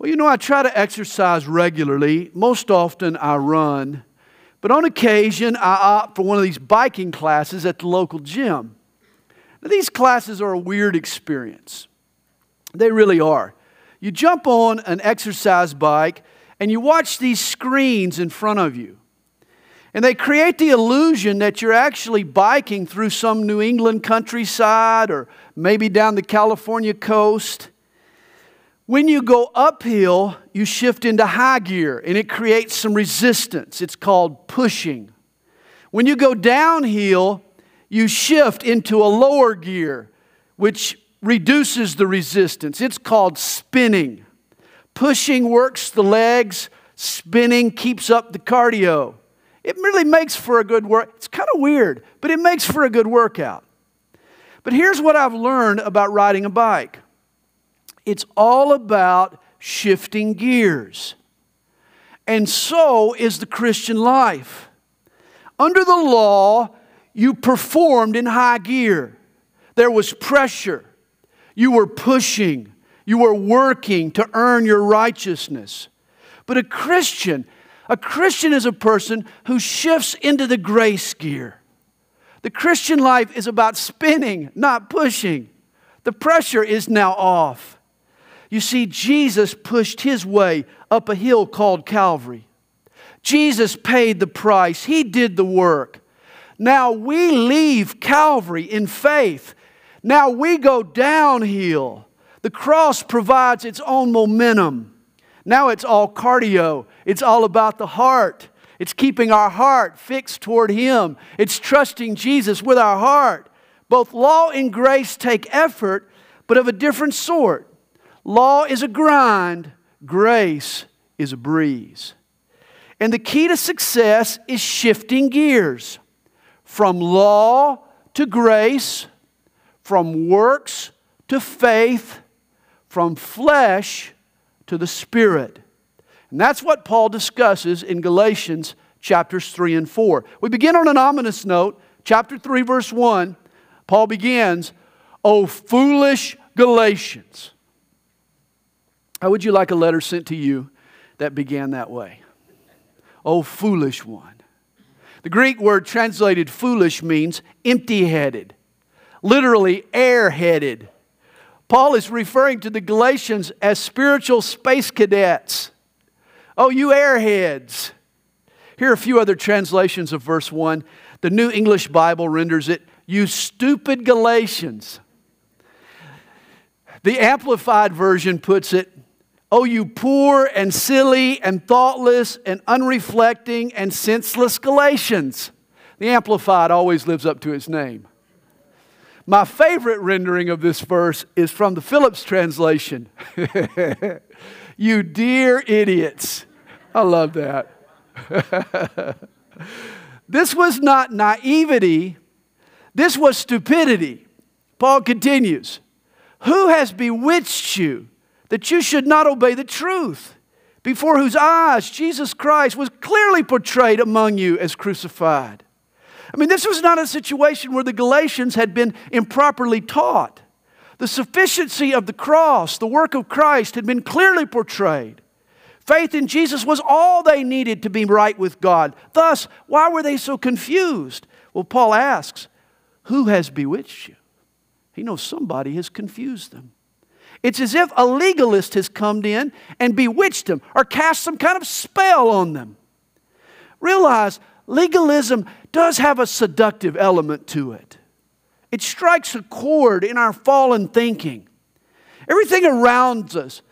[0.00, 2.30] Well, you know, I try to exercise regularly.
[2.32, 4.02] Most often I run.
[4.62, 8.76] But on occasion, I opt for one of these biking classes at the local gym.
[9.60, 11.86] Now, these classes are a weird experience.
[12.72, 13.54] They really are.
[14.00, 16.22] You jump on an exercise bike
[16.58, 18.96] and you watch these screens in front of you.
[19.92, 25.28] And they create the illusion that you're actually biking through some New England countryside or
[25.54, 27.68] maybe down the California coast.
[28.90, 33.80] When you go uphill, you shift into high gear and it creates some resistance.
[33.80, 35.12] It's called pushing.
[35.92, 37.40] When you go downhill,
[37.88, 40.10] you shift into a lower gear,
[40.56, 42.80] which reduces the resistance.
[42.80, 44.26] It's called spinning.
[44.92, 49.14] Pushing works the legs, spinning keeps up the cardio.
[49.62, 51.12] It really makes for a good work.
[51.14, 53.62] It's kind of weird, but it makes for a good workout.
[54.64, 56.98] But here's what I've learned about riding a bike
[58.06, 61.14] it's all about shifting gears.
[62.26, 64.68] And so is the Christian life.
[65.58, 66.70] Under the law,
[67.12, 69.18] you performed in high gear.
[69.74, 70.84] There was pressure.
[71.54, 72.72] You were pushing.
[73.04, 75.88] You were working to earn your righteousness.
[76.46, 77.46] But a Christian,
[77.88, 81.60] a Christian is a person who shifts into the grace gear.
[82.42, 85.50] The Christian life is about spinning, not pushing.
[86.04, 87.79] The pressure is now off.
[88.50, 92.46] You see, Jesus pushed his way up a hill called Calvary.
[93.22, 96.00] Jesus paid the price, he did the work.
[96.58, 99.54] Now we leave Calvary in faith.
[100.02, 102.06] Now we go downhill.
[102.42, 104.94] The cross provides its own momentum.
[105.44, 108.48] Now it's all cardio, it's all about the heart.
[108.78, 111.18] It's keeping our heart fixed toward Him.
[111.36, 113.50] It's trusting Jesus with our heart.
[113.90, 116.10] Both law and grace take effort,
[116.46, 117.69] but of a different sort.
[118.24, 119.72] Law is a grind,
[120.04, 120.84] grace
[121.18, 122.14] is a breeze.
[122.98, 125.98] And the key to success is shifting gears
[126.64, 127.84] from law
[128.14, 129.06] to grace,
[129.82, 130.90] from works
[131.28, 132.20] to faith,
[132.88, 134.12] from flesh
[134.66, 135.60] to the Spirit.
[136.30, 140.24] And that's what Paul discusses in Galatians chapters 3 and 4.
[140.40, 141.80] We begin on an ominous note.
[142.04, 143.36] Chapter 3, verse 1,
[143.86, 144.72] Paul begins,
[145.24, 147.52] O foolish Galatians.
[149.20, 150.70] How would you like a letter sent to you
[151.18, 152.20] that began that way?
[153.24, 154.34] Oh, foolish one.
[155.22, 158.54] The Greek word translated foolish means empty headed,
[159.22, 160.88] literally air headed.
[161.68, 165.70] Paul is referring to the Galatians as spiritual space cadets.
[166.56, 167.92] Oh, you airheads.
[168.78, 170.82] Here are a few other translations of verse 1.
[171.20, 175.00] The New English Bible renders it, You stupid Galatians.
[177.02, 178.90] The Amplified Version puts it,
[179.52, 185.50] Oh, you poor and silly and thoughtless and unreflecting and senseless Galatians.
[185.98, 188.06] The Amplified always lives up to its name.
[189.26, 193.08] My favorite rendering of this verse is from the Phillips translation.
[194.76, 196.46] you dear idiots.
[196.94, 197.70] I love that.
[200.28, 202.16] this was not naivety,
[202.94, 204.26] this was stupidity.
[204.78, 205.80] Paul continues
[206.40, 208.08] Who has bewitched you?
[208.50, 210.34] That you should not obey the truth,
[210.82, 215.64] before whose eyes Jesus Christ was clearly portrayed among you as crucified.
[216.32, 220.42] I mean, this was not a situation where the Galatians had been improperly taught.
[220.98, 225.22] The sufficiency of the cross, the work of Christ, had been clearly portrayed.
[225.80, 228.94] Faith in Jesus was all they needed to be right with God.
[229.12, 231.26] Thus, why were they so confused?
[231.52, 232.48] Well, Paul asks,
[233.04, 234.16] Who has bewitched you?
[234.92, 236.72] He knows somebody has confused them.
[237.42, 241.56] It's as if a legalist has come in and bewitched them or cast some kind
[241.56, 242.76] of spell on them.
[243.80, 247.98] Realize legalism does have a seductive element to it.
[248.70, 251.48] It strikes a chord in our fallen thinking.
[252.28, 253.62] Everything around us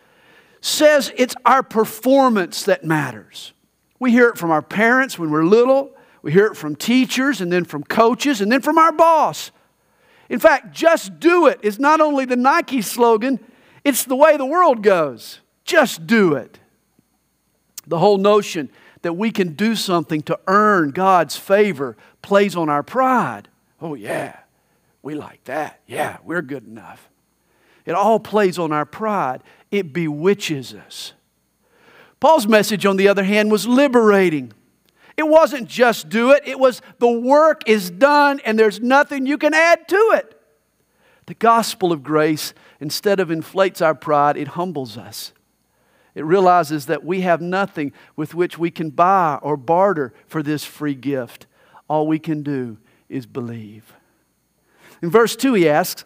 [0.61, 3.53] says it's our performance that matters.
[3.99, 5.91] We hear it from our parents when we're little,
[6.21, 9.51] we hear it from teachers, and then from coaches, and then from our boss.
[10.27, 13.39] In fact, just do it is not only the Nike slogan,
[13.83, 15.39] it's the way the world goes.
[15.63, 16.59] Just do it.
[17.87, 18.69] The whole notion
[19.01, 23.47] that we can do something to earn God's favor plays on our pride.
[23.81, 24.37] Oh, yeah,
[25.01, 25.79] we like that.
[25.87, 27.09] Yeah, we're good enough.
[27.85, 29.41] It all plays on our pride,
[29.71, 31.13] it bewitches us.
[32.19, 34.51] Paul's message, on the other hand, was liberating.
[35.15, 39.37] It wasn't just do it, it was the work is done and there's nothing you
[39.37, 40.39] can add to it.
[41.25, 45.33] The gospel of grace, instead of inflates our pride, it humbles us.
[46.15, 50.65] It realizes that we have nothing with which we can buy or barter for this
[50.65, 51.45] free gift.
[51.87, 52.77] All we can do
[53.07, 53.93] is believe.
[55.01, 56.05] In verse 2, he asks,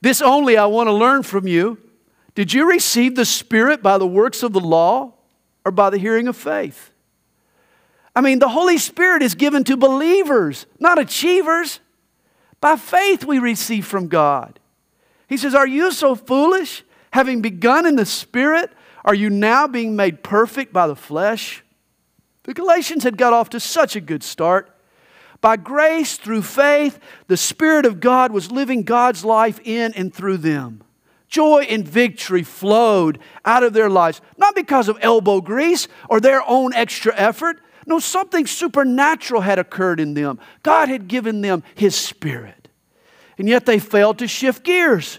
[0.00, 1.78] This only I want to learn from you.
[2.34, 5.14] Did you receive the Spirit by the works of the law
[5.64, 6.90] or by the hearing of faith?
[8.14, 11.80] I mean, the Holy Spirit is given to believers, not achievers.
[12.60, 14.59] By faith, we receive from God.
[15.30, 16.84] He says, Are you so foolish?
[17.12, 18.70] Having begun in the Spirit,
[19.04, 21.64] are you now being made perfect by the flesh?
[22.42, 24.76] The Galatians had got off to such a good start.
[25.40, 26.98] By grace, through faith,
[27.28, 30.82] the Spirit of God was living God's life in and through them.
[31.28, 36.42] Joy and victory flowed out of their lives, not because of elbow grease or their
[36.46, 37.60] own extra effort.
[37.86, 40.40] No, something supernatural had occurred in them.
[40.64, 42.59] God had given them His Spirit.
[43.40, 45.18] And yet they failed to shift gears.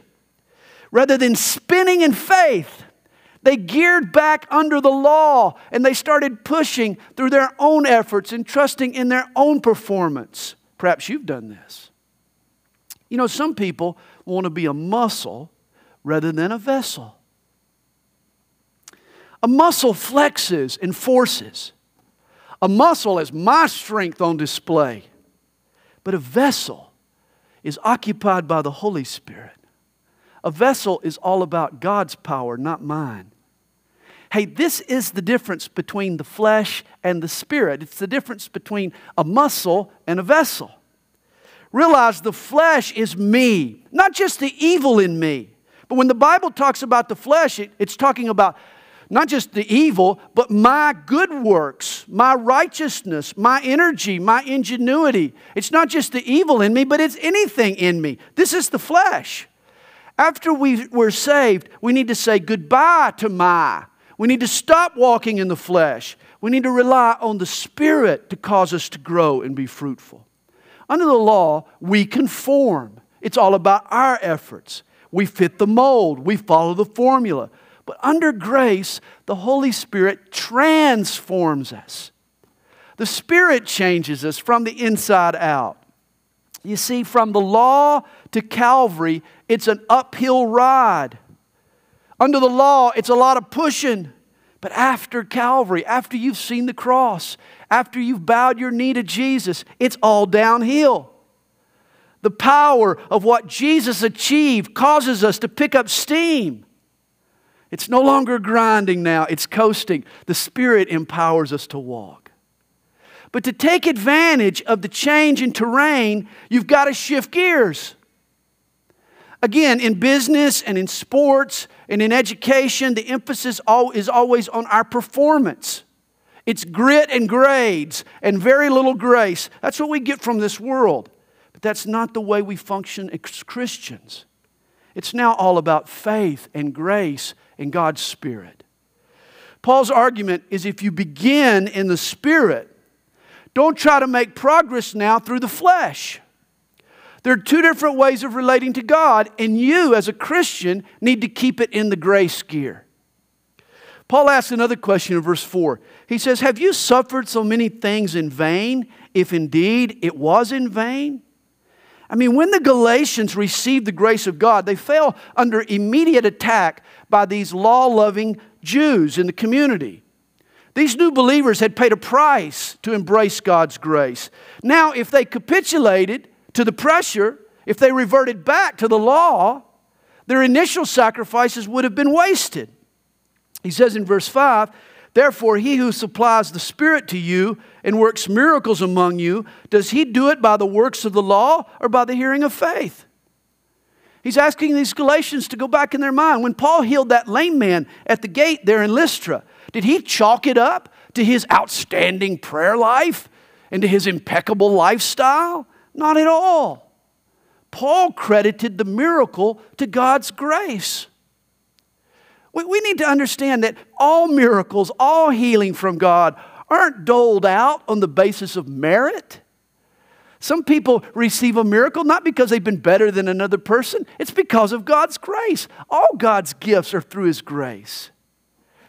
[0.92, 2.84] Rather than spinning in faith,
[3.42, 8.46] they geared back under the law and they started pushing through their own efforts and
[8.46, 10.54] trusting in their own performance.
[10.78, 11.90] Perhaps you've done this.
[13.10, 15.50] You know, some people want to be a muscle
[16.04, 17.18] rather than a vessel.
[19.42, 21.74] A muscle flexes and forces.
[22.62, 25.06] A muscle is my strength on display.
[26.04, 26.91] But a vessel
[27.64, 29.52] is occupied by the Holy Spirit.
[30.44, 33.32] A vessel is all about God's power, not mine.
[34.32, 37.84] Hey, this is the difference between the flesh and the spirit.
[37.84, 40.72] It's the difference between a muscle and a vessel.
[41.72, 45.50] Realize the flesh is me, not just the evil in me.
[45.88, 48.58] But when the Bible talks about the flesh, it, it's talking about
[49.12, 55.34] not just the evil, but my good works, my righteousness, my energy, my ingenuity.
[55.54, 58.18] It's not just the evil in me, but it's anything in me.
[58.36, 59.50] This is the flesh.
[60.18, 63.84] After we were saved, we need to say goodbye to my.
[64.18, 66.18] We need to stop walking in the flesh.
[66.40, 70.26] We need to rely on the Spirit to cause us to grow and be fruitful.
[70.88, 73.02] Under the law, we conform.
[73.20, 74.84] It's all about our efforts.
[75.12, 77.50] We fit the mold, we follow the formula.
[77.86, 82.12] But under grace, the Holy Spirit transforms us.
[82.98, 85.78] The Spirit changes us from the inside out.
[86.64, 88.02] You see, from the law
[88.32, 91.18] to Calvary, it's an uphill ride.
[92.20, 94.14] Under the law, it's a lot of pushing.
[94.62, 97.36] But after Calvary, after you've seen the cross,
[97.72, 101.12] after you've bowed your knee to Jesus, it's all downhill.
[102.22, 106.66] The power of what Jesus achieved causes us to pick up steam.
[107.72, 110.04] It's no longer grinding now, it's coasting.
[110.26, 112.32] The Spirit empowers us to walk.
[113.32, 117.96] But to take advantage of the change in terrain, you've got to shift gears.
[119.42, 123.62] Again, in business and in sports and in education, the emphasis
[123.94, 125.84] is always on our performance.
[126.46, 129.50] It's grit and grades and very little grace.
[129.62, 131.10] That's what we get from this world.
[131.54, 134.26] But that's not the way we function as Christians.
[134.94, 138.64] It's now all about faith and grace and God's Spirit.
[139.62, 142.76] Paul's argument is if you begin in the Spirit,
[143.54, 146.20] don't try to make progress now through the flesh.
[147.24, 151.22] There are two different ways of relating to God, and you, as a Christian, need
[151.22, 152.86] to keep it in the grace gear.
[154.08, 155.80] Paul asks another question in verse 4.
[156.08, 160.68] He says, Have you suffered so many things in vain, if indeed it was in
[160.68, 161.22] vain?
[162.10, 166.84] I mean, when the Galatians received the grace of God, they fell under immediate attack
[167.12, 170.02] by these law loving Jews in the community.
[170.74, 174.32] These new believers had paid a price to embrace God's grace.
[174.64, 179.64] Now, if they capitulated, to the pressure, if they reverted back to the law,
[180.28, 182.70] their initial sacrifices would have been wasted.
[183.64, 184.72] He says in verse 5
[185.14, 190.06] Therefore, he who supplies the Spirit to you and works miracles among you, does he
[190.06, 193.06] do it by the works of the law or by the hearing of faith?
[194.24, 196.44] He's asking these Galatians to go back in their mind.
[196.44, 200.46] When Paul healed that lame man at the gate there in Lystra, did he chalk
[200.46, 203.30] it up to his outstanding prayer life
[203.72, 205.68] and to his impeccable lifestyle?
[205.94, 206.92] Not at all.
[207.72, 211.08] Paul credited the miracle to God's grace.
[212.54, 216.36] We, need to understand that all miracles, all healing from God,
[216.70, 219.41] aren't doled out on the basis of merit.
[220.42, 224.74] Some people receive a miracle not because they've been better than another person, it's because
[224.74, 225.70] of God's grace.
[225.90, 228.12] All God's gifts are through His grace.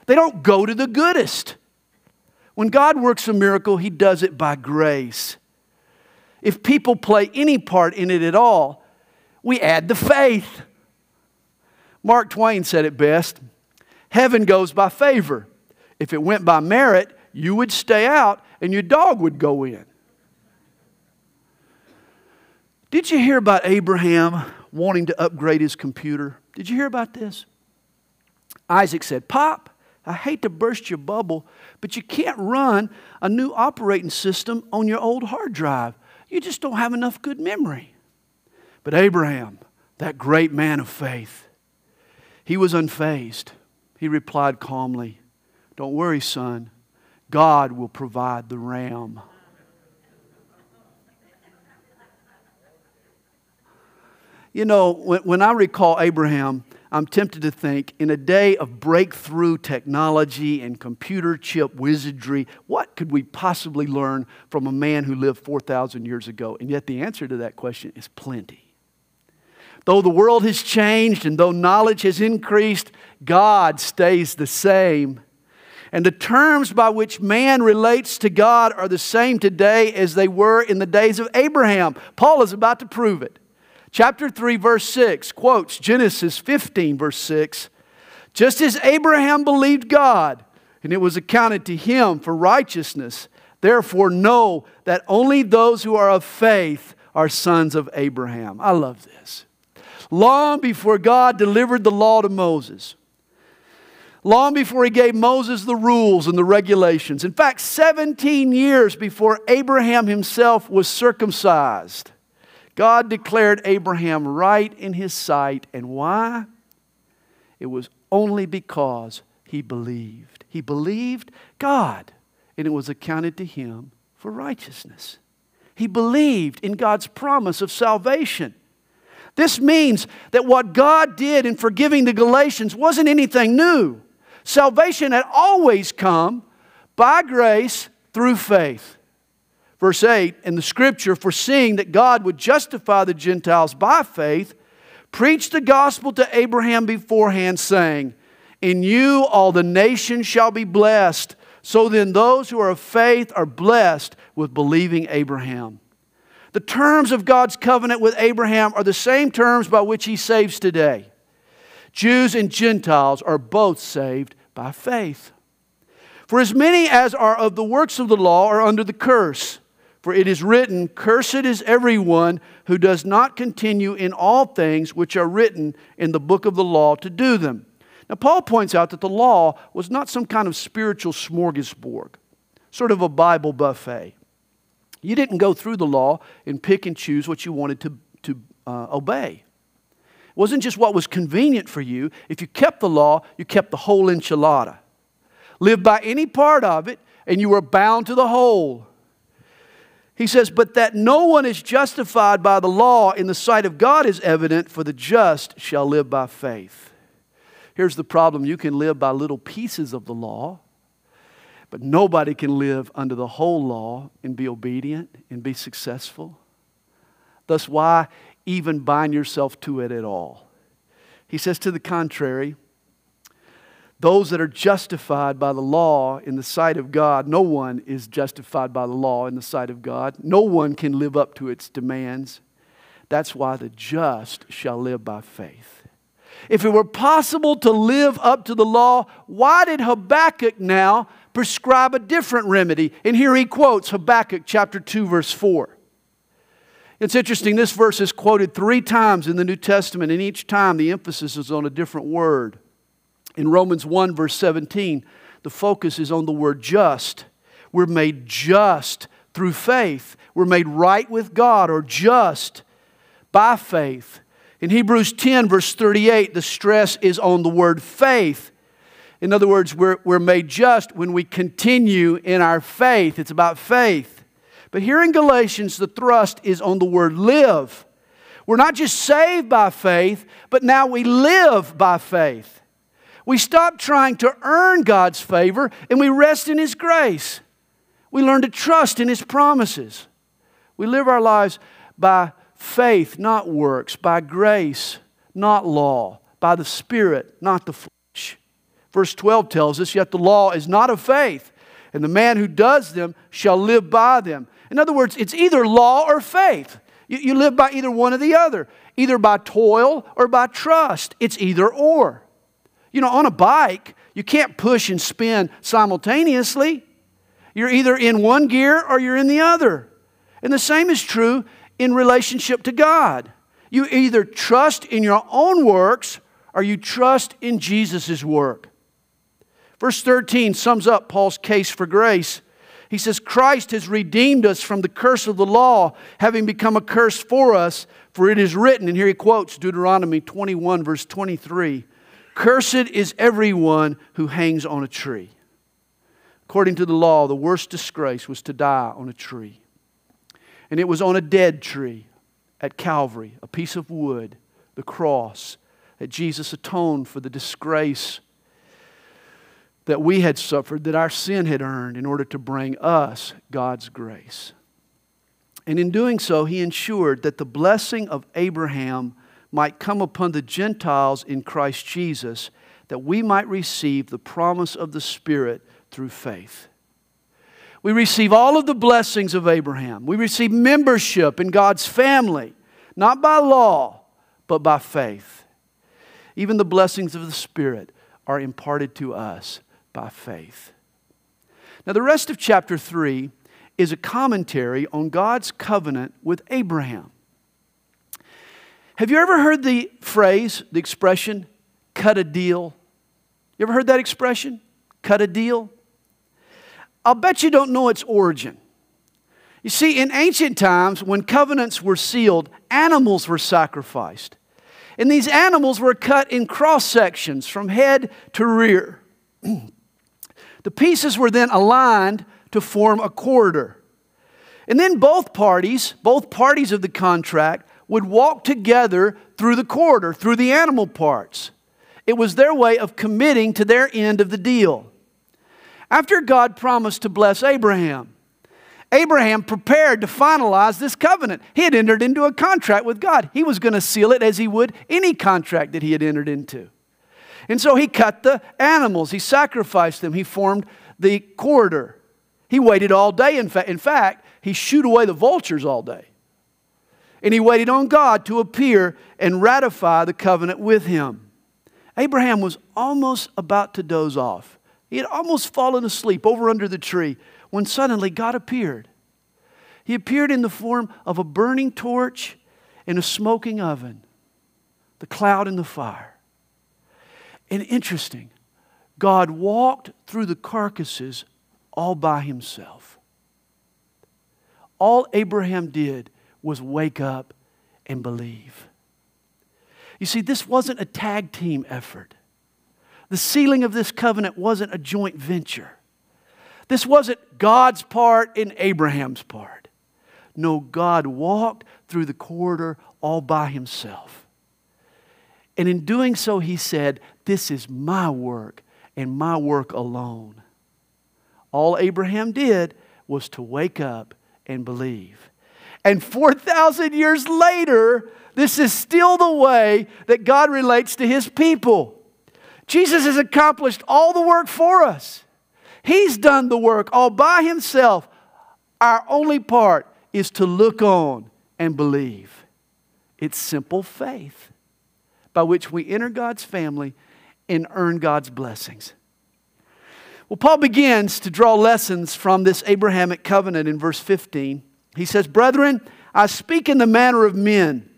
[0.07, 1.57] They don't go to the goodest.
[2.55, 5.37] When God works a miracle, He does it by grace
[6.43, 8.85] if people play any part in it at all,
[9.43, 10.63] we add the faith.
[12.03, 13.41] Mark Twain said it best
[14.11, 15.47] Heaven goes by favor.
[15.99, 19.87] If it went by merit, you would stay out and your dog would go in.
[22.93, 26.37] Did you hear about Abraham wanting to upgrade his computer?
[26.55, 27.47] Did you hear about this?
[28.69, 29.71] Isaac said, Pop,
[30.05, 31.47] I hate to burst your bubble,
[31.81, 32.91] but you can't run
[33.23, 35.95] a new operating system on your old hard drive.
[36.29, 37.95] You just don't have enough good memory.
[38.85, 39.59] But Abraham,
[39.97, 41.49] that great man of faith,
[42.45, 43.53] he was unfazed.
[43.99, 45.19] He replied calmly,
[45.77, 46.69] Don't worry, son.
[47.31, 49.23] God will provide the RAM.
[54.53, 58.79] You know, when, when I recall Abraham, I'm tempted to think in a day of
[58.79, 65.15] breakthrough technology and computer chip wizardry, what could we possibly learn from a man who
[65.15, 66.59] lived 4,000 years ago?
[66.61, 68.75] And yet the answer to that question is plenty.
[69.87, 72.93] Though the world has changed and though knowledge has increased,
[73.25, 75.21] God stays the same.
[75.93, 80.29] And the terms by which man relates to God are the same today as they
[80.29, 81.97] were in the days of Abraham.
[82.17, 83.39] Paul is about to prove it.
[83.93, 87.69] Chapter 3, verse 6 quotes Genesis 15, verse 6.
[88.33, 90.45] Just as Abraham believed God,
[90.83, 93.29] and it was accounted to him for righteousness,
[93.61, 98.61] therefore know that only those who are of faith are sons of Abraham.
[98.63, 99.45] I love this.
[100.11, 102.95] Long before God delivered the law to Moses,
[104.25, 109.41] long before he gave Moses the rules and the regulations, in fact, 17 years before
[109.49, 112.11] Abraham himself was circumcised,
[112.75, 115.67] God declared Abraham right in his sight.
[115.73, 116.47] And why?
[117.61, 120.45] It was only because he believed.
[120.49, 122.13] He believed God,
[122.57, 125.19] and it was accounted to him for righteousness.
[125.75, 128.55] He believed in God's promise of salvation.
[129.35, 134.01] This means that what God did in forgiving the Galatians wasn't anything new.
[134.45, 136.43] Salvation had always come
[136.97, 138.97] by grace through faith.
[139.83, 144.55] Verse 8, in the scripture, foreseeing that God would justify the Gentiles by faith,
[145.11, 148.15] preached the gospel to Abraham beforehand, saying,
[148.61, 151.35] In you all the nations shall be blessed.
[151.63, 155.81] So then, those who are of faith are blessed with believing Abraham.
[156.53, 160.61] The terms of God's covenant with Abraham are the same terms by which he saves
[160.61, 161.11] today.
[161.91, 165.33] Jews and Gentiles are both saved by faith.
[166.29, 169.59] For as many as are of the works of the law are under the curse.
[170.03, 175.17] For it is written, Cursed is everyone who does not continue in all things which
[175.17, 177.67] are written in the book of the law to do them.
[178.11, 182.15] Now, Paul points out that the law was not some kind of spiritual smorgasbord,
[182.73, 184.15] sort of a Bible buffet.
[185.03, 188.41] You didn't go through the law and pick and choose what you wanted to, to
[188.67, 189.45] uh, obey.
[189.95, 192.11] It wasn't just what was convenient for you.
[192.29, 194.79] If you kept the law, you kept the whole enchilada.
[195.61, 198.89] Live by any part of it, and you were bound to the whole.
[200.15, 203.79] He says, But that no one is justified by the law in the sight of
[203.79, 206.93] God is evident, for the just shall live by faith.
[207.75, 210.61] Here's the problem you can live by little pieces of the law,
[211.71, 216.39] but nobody can live under the whole law and be obedient and be successful.
[217.47, 218.09] Thus, why
[218.45, 220.47] even bind yourself to it at all?
[221.27, 222.57] He says, to the contrary,
[224.03, 228.09] those that are justified by the law in the sight of God, no one is
[228.09, 230.17] justified by the law in the sight of God.
[230.21, 232.41] No one can live up to its demands.
[233.09, 235.85] That's why the just shall live by faith.
[236.49, 241.95] If it were possible to live up to the law, why did Habakkuk now prescribe
[241.95, 242.93] a different remedy?
[243.05, 245.79] And here he quotes Habakkuk chapter 2, verse 4.
[246.99, 250.77] It's interesting, this verse is quoted three times in the New Testament, and each time
[250.77, 252.59] the emphasis is on a different word.
[253.37, 255.05] In Romans 1, verse 17,
[255.43, 257.25] the focus is on the word just.
[257.73, 260.17] We're made just through faith.
[260.35, 262.63] We're made right with God or just
[263.33, 264.21] by faith.
[264.61, 268.51] In Hebrews 10, verse 38, the stress is on the word faith.
[269.21, 273.19] In other words, we're, we're made just when we continue in our faith.
[273.19, 274.25] It's about faith.
[274.71, 277.85] But here in Galatians, the thrust is on the word live.
[278.47, 282.62] We're not just saved by faith, but now we live by faith.
[283.25, 287.41] We stop trying to earn God's favor and we rest in His grace.
[288.11, 290.07] We learn to trust in His promises.
[290.77, 291.59] We live our lives
[291.99, 294.99] by faith, not works, by grace,
[295.35, 298.39] not law, by the Spirit, not the flesh.
[298.93, 301.53] Verse 12 tells us, Yet the law is not of faith,
[301.93, 304.47] and the man who does them shall live by them.
[304.71, 306.79] In other words, it's either law or faith.
[307.09, 311.15] You, you live by either one or the other, either by toil or by trust.
[311.21, 312.23] It's either or.
[312.93, 316.85] You know, on a bike, You can't push and spin simultaneously.
[317.55, 319.89] You're either in one gear or you're in the other.
[320.43, 321.45] And the same is true
[321.79, 323.33] in relationship to God.
[323.71, 326.21] You either trust in your own works
[326.53, 328.69] or you trust in Jesus' work.
[329.81, 332.43] Verse 13 sums up Paul's case for grace.
[332.89, 336.83] He says, Christ has redeemed us from the curse of the law, having become a
[336.83, 341.87] curse for us, for it is written, and here he quotes Deuteronomy 21, verse 23
[342.35, 345.31] Cursed is everyone who hangs on a tree.
[346.45, 349.61] According to the law, the worst disgrace was to die on a tree.
[350.71, 352.07] And it was on a dead tree
[352.61, 354.37] at Calvary, a piece of wood,
[354.75, 355.57] the cross,
[355.99, 358.21] that Jesus atoned for the disgrace
[359.85, 363.89] that we had suffered, that our sin had earned, in order to bring us God's
[363.89, 364.53] grace.
[365.67, 369.15] And in doing so, he ensured that the blessing of Abraham
[369.53, 372.51] might come upon the Gentiles in Christ Jesus,
[372.89, 376.69] that we might receive the promise of the Spirit through faith.
[377.83, 380.07] We receive all of the blessings of Abraham.
[380.07, 382.55] We receive membership in God's family,
[382.97, 384.01] not by law,
[384.47, 385.45] but by faith.
[386.37, 387.93] Even the blessings of the Spirit
[388.27, 389.61] are imparted to us
[389.93, 390.73] by faith.
[391.87, 393.31] Now, the rest of chapter 3
[393.77, 397.11] is a commentary on God's covenant with Abraham.
[399.03, 401.47] Have you ever heard the phrase, the expression,
[401.93, 402.73] cut a deal?
[403.59, 404.61] You ever heard that expression?
[405.03, 405.71] Cut a deal?
[407.05, 408.59] I'll bet you don't know its origin.
[409.65, 414.37] You see, in ancient times, when covenants were sealed, animals were sacrificed.
[414.97, 419.01] And these animals were cut in cross sections from head to rear.
[420.63, 423.83] the pieces were then aligned to form a corridor.
[424.69, 430.13] And then both parties, both parties of the contract, would walk together through the corridor,
[430.13, 431.51] through the animal parts.
[432.07, 434.91] It was their way of committing to their end of the deal.
[435.91, 438.15] After God promised to bless Abraham,
[438.93, 441.43] Abraham prepared to finalize this covenant.
[441.55, 443.31] He had entered into a contract with God.
[443.33, 446.29] He was going to seal it as he would any contract that he had entered
[446.29, 446.69] into.
[447.49, 450.67] And so he cut the animals, he sacrificed them, he formed
[450.99, 451.99] the corridor.
[452.49, 453.39] He waited all day.
[453.39, 456.07] In, fa- in fact, he shooed away the vultures all day.
[457.23, 461.31] And he waited on God to appear and ratify the covenant with him.
[461.97, 464.59] Abraham was almost about to doze off.
[464.91, 467.17] He had almost fallen asleep over under the tree
[467.51, 468.89] when suddenly God appeared.
[469.85, 472.39] He appeared in the form of a burning torch
[472.87, 474.03] and a smoking oven,
[474.99, 476.17] the cloud and the fire.
[477.51, 478.31] And interesting,
[478.99, 481.25] God walked through the carcasses
[481.73, 482.99] all by himself.
[484.79, 486.11] All Abraham did
[486.43, 487.35] was wake up
[487.87, 488.69] and believe.
[489.99, 492.15] You see, this wasn't a tag team effort.
[493.09, 495.79] The sealing of this covenant wasn't a joint venture.
[496.69, 499.69] This wasn't God's part and Abraham's part.
[500.35, 504.27] No, God walked through the corridor all by himself.
[505.57, 508.63] And in doing so, he said, This is my work
[508.97, 510.43] and my work alone.
[511.51, 512.75] All Abraham did
[513.07, 514.15] was to wake up
[514.47, 515.31] and believe.
[515.85, 522.01] And 4,000 years later, this is still the way that God relates to his people.
[522.67, 525.25] Jesus has accomplished all the work for us.
[525.83, 528.09] He's done the work all by himself.
[528.81, 532.47] Our only part is to look on and believe.
[533.19, 534.51] It's simple faith
[535.33, 536.95] by which we enter God's family
[537.49, 538.95] and earn God's blessings.
[540.29, 544.63] Well, Paul begins to draw lessons from this Abrahamic covenant in verse 15.
[544.97, 545.81] He says, Brethren,
[546.15, 547.89] I speak in the manner of men.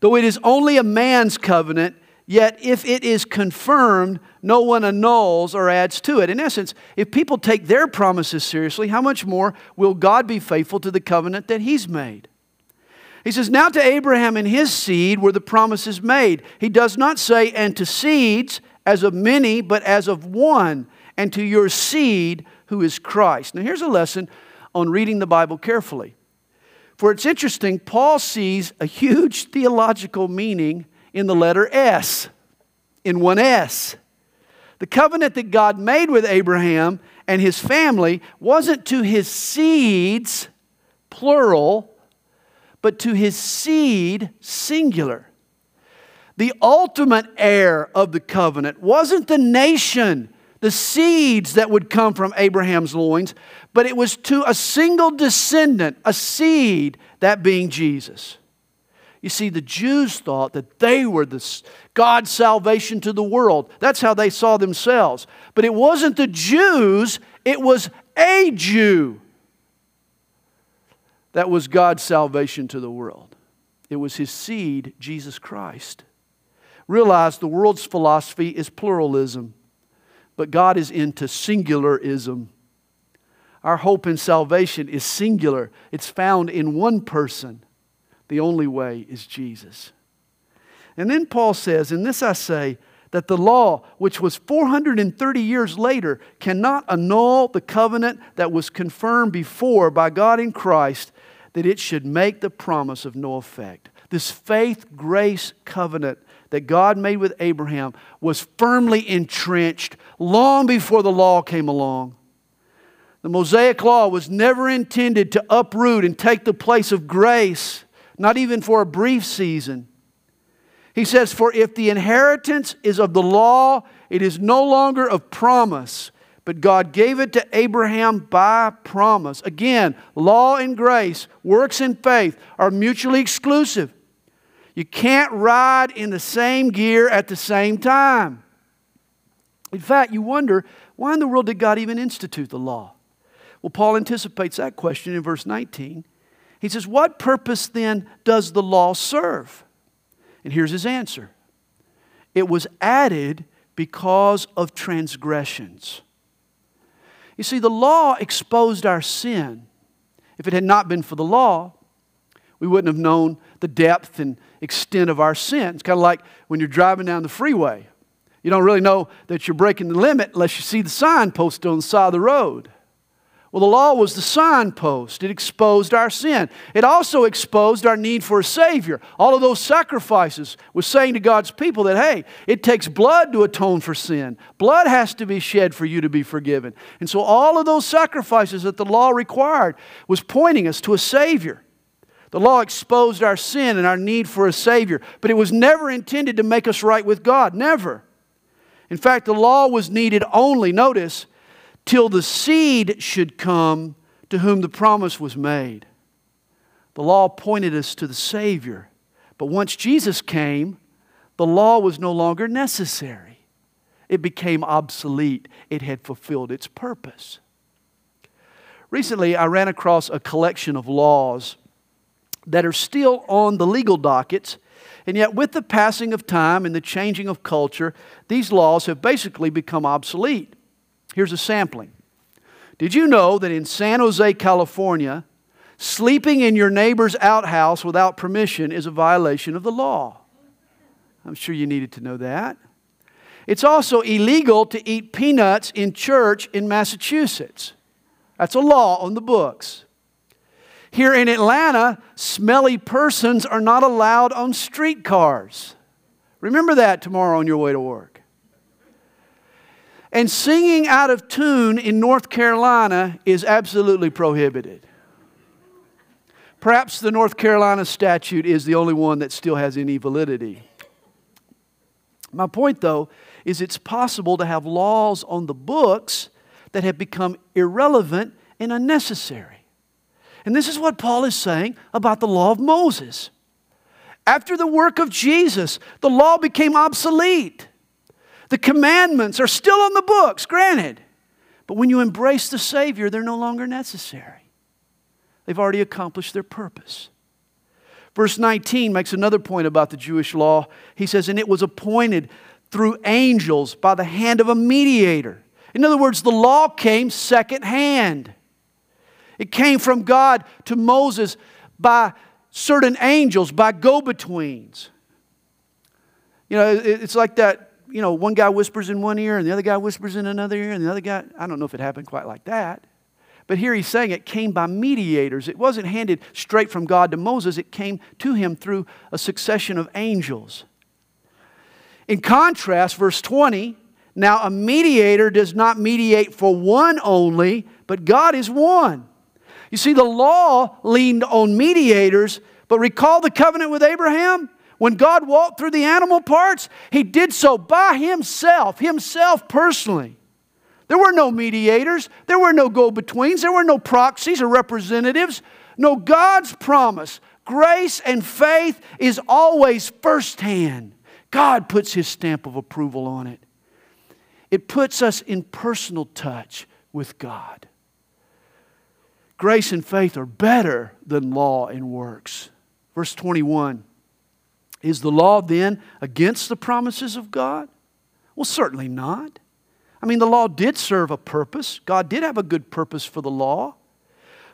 [0.00, 5.54] Though it is only a man's covenant, yet if it is confirmed, no one annuls
[5.54, 6.30] or adds to it.
[6.30, 10.78] In essence, if people take their promises seriously, how much more will God be faithful
[10.80, 12.28] to the covenant that He's made?
[13.24, 16.42] He says, Now to Abraham and his seed were the promises made.
[16.58, 21.32] He does not say, and to seeds as of many, but as of one and
[21.32, 23.54] to your seed who is Christ.
[23.54, 24.28] Now, here's a lesson
[24.74, 26.14] on reading the Bible carefully.
[26.96, 32.28] For it's interesting, Paul sees a huge theological meaning in the letter S,
[33.04, 33.96] in one S.
[34.80, 40.48] The covenant that God made with Abraham and his family wasn't to his seeds,
[41.10, 41.94] plural,
[42.82, 45.28] but to his seed, singular.
[46.36, 52.34] The ultimate heir of the covenant wasn't the nation the seeds that would come from
[52.36, 53.34] Abraham's loins,
[53.72, 58.38] but it was to a single descendant, a seed, that being Jesus.
[59.20, 61.62] You see, the Jews thought that they were the
[61.94, 63.70] God's salvation to the world.
[63.80, 65.26] That's how they saw themselves.
[65.54, 69.20] But it wasn't the Jews, it was a Jew
[71.32, 73.36] that was God's salvation to the world.
[73.90, 76.04] It was his seed, Jesus Christ.
[76.86, 79.54] Realize the world's philosophy is pluralism,
[80.38, 82.46] but God is into singularism.
[83.64, 87.64] Our hope in salvation is singular, it's found in one person.
[88.28, 89.90] The only way is Jesus.
[90.96, 92.78] And then Paul says, In this I say,
[93.10, 99.32] that the law, which was 430 years later, cannot annul the covenant that was confirmed
[99.32, 101.10] before by God in Christ,
[101.54, 103.88] that it should make the promise of no effect.
[104.10, 106.18] This faith grace covenant
[106.50, 112.14] that God made with Abraham was firmly entrenched long before the law came along.
[113.22, 117.84] The Mosaic law was never intended to uproot and take the place of grace
[118.18, 119.88] not even for a brief season.
[120.94, 125.30] He says, For if the inheritance is of the law, it is no longer of
[125.30, 126.10] promise,
[126.44, 129.40] but God gave it to Abraham by promise.
[129.42, 133.92] Again, law and grace, works and faith are mutually exclusive.
[134.78, 138.44] You can't ride in the same gear at the same time.
[139.72, 140.64] In fact, you wonder
[140.94, 142.94] why in the world did God even institute the law?
[143.60, 146.04] Well, Paul anticipates that question in verse 19.
[146.60, 149.64] He says, What purpose then does the law serve?
[150.44, 151.30] And here's his answer
[152.32, 156.02] it was added because of transgressions.
[157.36, 159.66] You see, the law exposed our sin.
[160.38, 161.72] If it had not been for the law,
[162.60, 165.74] we wouldn't have known the depth and extent of our sin.
[165.74, 167.86] It's kind of like when you're driving down the freeway.
[168.42, 171.66] You don't really know that you're breaking the limit unless you see the sign posted
[171.66, 172.70] on the side of the road.
[173.50, 175.22] Well, the law was the signpost.
[175.22, 176.50] It exposed our sin.
[176.74, 179.00] It also exposed our need for a Savior.
[179.18, 183.44] All of those sacrifices was saying to God's people that, hey, it takes blood to
[183.44, 184.36] atone for sin.
[184.58, 186.74] Blood has to be shed for you to be forgiven.
[187.00, 189.76] And so all of those sacrifices that the law required
[190.08, 191.62] was pointing us to a Savior.
[192.30, 195.90] The law exposed our sin and our need for a Savior, but it was never
[195.90, 197.54] intended to make us right with God.
[197.54, 198.02] Never.
[198.90, 201.26] In fact, the law was needed only, notice,
[201.84, 203.96] till the seed should come
[204.28, 205.86] to whom the promise was made.
[206.94, 208.90] The law pointed us to the Savior.
[209.38, 210.78] But once Jesus came,
[211.36, 213.46] the law was no longer necessary.
[214.08, 215.48] It became obsolete.
[215.70, 217.38] It had fulfilled its purpose.
[218.90, 221.56] Recently, I ran across a collection of laws
[222.48, 224.58] that are still on the legal dockets,
[225.06, 227.94] and yet, with the passing of time and the changing of culture,
[228.28, 230.54] these laws have basically become obsolete.
[231.14, 231.92] Here's a sampling.
[232.76, 235.24] Did you know that in San Jose, California,
[235.78, 240.20] sleeping in your neighbor's outhouse without permission is a violation of the law?
[241.24, 242.56] I'm sure you needed to know that.
[243.46, 247.72] It's also illegal to eat peanuts in church in Massachusetts.
[248.38, 249.86] That's a law on the books.
[250.90, 255.74] Here in Atlanta, smelly persons are not allowed on streetcars.
[256.40, 258.22] Remember that tomorrow on your way to work.
[260.10, 264.86] And singing out of tune in North Carolina is absolutely prohibited.
[266.60, 270.64] Perhaps the North Carolina statute is the only one that still has any validity.
[272.32, 273.08] My point, though,
[273.44, 276.30] is it's possible to have laws on the books
[276.72, 279.57] that have become irrelevant and unnecessary.
[280.48, 283.28] And this is what Paul is saying about the law of Moses.
[284.26, 287.68] After the work of Jesus, the law became obsolete.
[288.48, 291.02] The commandments are still on the books, granted.
[291.66, 294.50] But when you embrace the Savior, they're no longer necessary.
[295.44, 297.10] They've already accomplished their purpose.
[298.16, 300.68] Verse 19 makes another point about the Jewish law.
[300.94, 302.30] He says, And it was appointed
[302.70, 305.42] through angels by the hand of a mediator.
[305.74, 308.32] In other words, the law came second hand.
[309.38, 311.36] It came from God to Moses
[311.78, 312.12] by
[312.50, 314.90] certain angels, by go betweens.
[316.48, 319.52] You know, it's like that you know, one guy whispers in one ear and the
[319.52, 321.80] other guy whispers in another ear and the other guy, I don't know if it
[321.80, 322.84] happened quite like that.
[323.46, 325.48] But here he's saying it came by mediators.
[325.48, 329.78] It wasn't handed straight from God to Moses, it came to him through a succession
[329.78, 330.64] of angels.
[332.06, 333.76] In contrast, verse 20,
[334.14, 339.07] now a mediator does not mediate for one only, but God is one.
[339.70, 344.50] You see, the law leaned on mediators, but recall the covenant with Abraham?
[344.78, 350.16] When God walked through the animal parts, He did so by Himself, Himself personally.
[350.86, 355.42] There were no mediators, there were no go betweens, there were no proxies or representatives.
[355.76, 360.92] No, God's promise, Grace and faith is always firsthand.
[361.30, 363.40] God puts His stamp of approval on it.
[364.50, 367.66] It puts us in personal touch with God.
[369.38, 372.50] Grace and faith are better than law and works.
[372.94, 373.84] Verse 21
[374.82, 377.68] Is the law then against the promises of God?
[378.34, 379.38] Well, certainly not.
[380.02, 381.80] I mean, the law did serve a purpose.
[381.84, 383.76] God did have a good purpose for the law.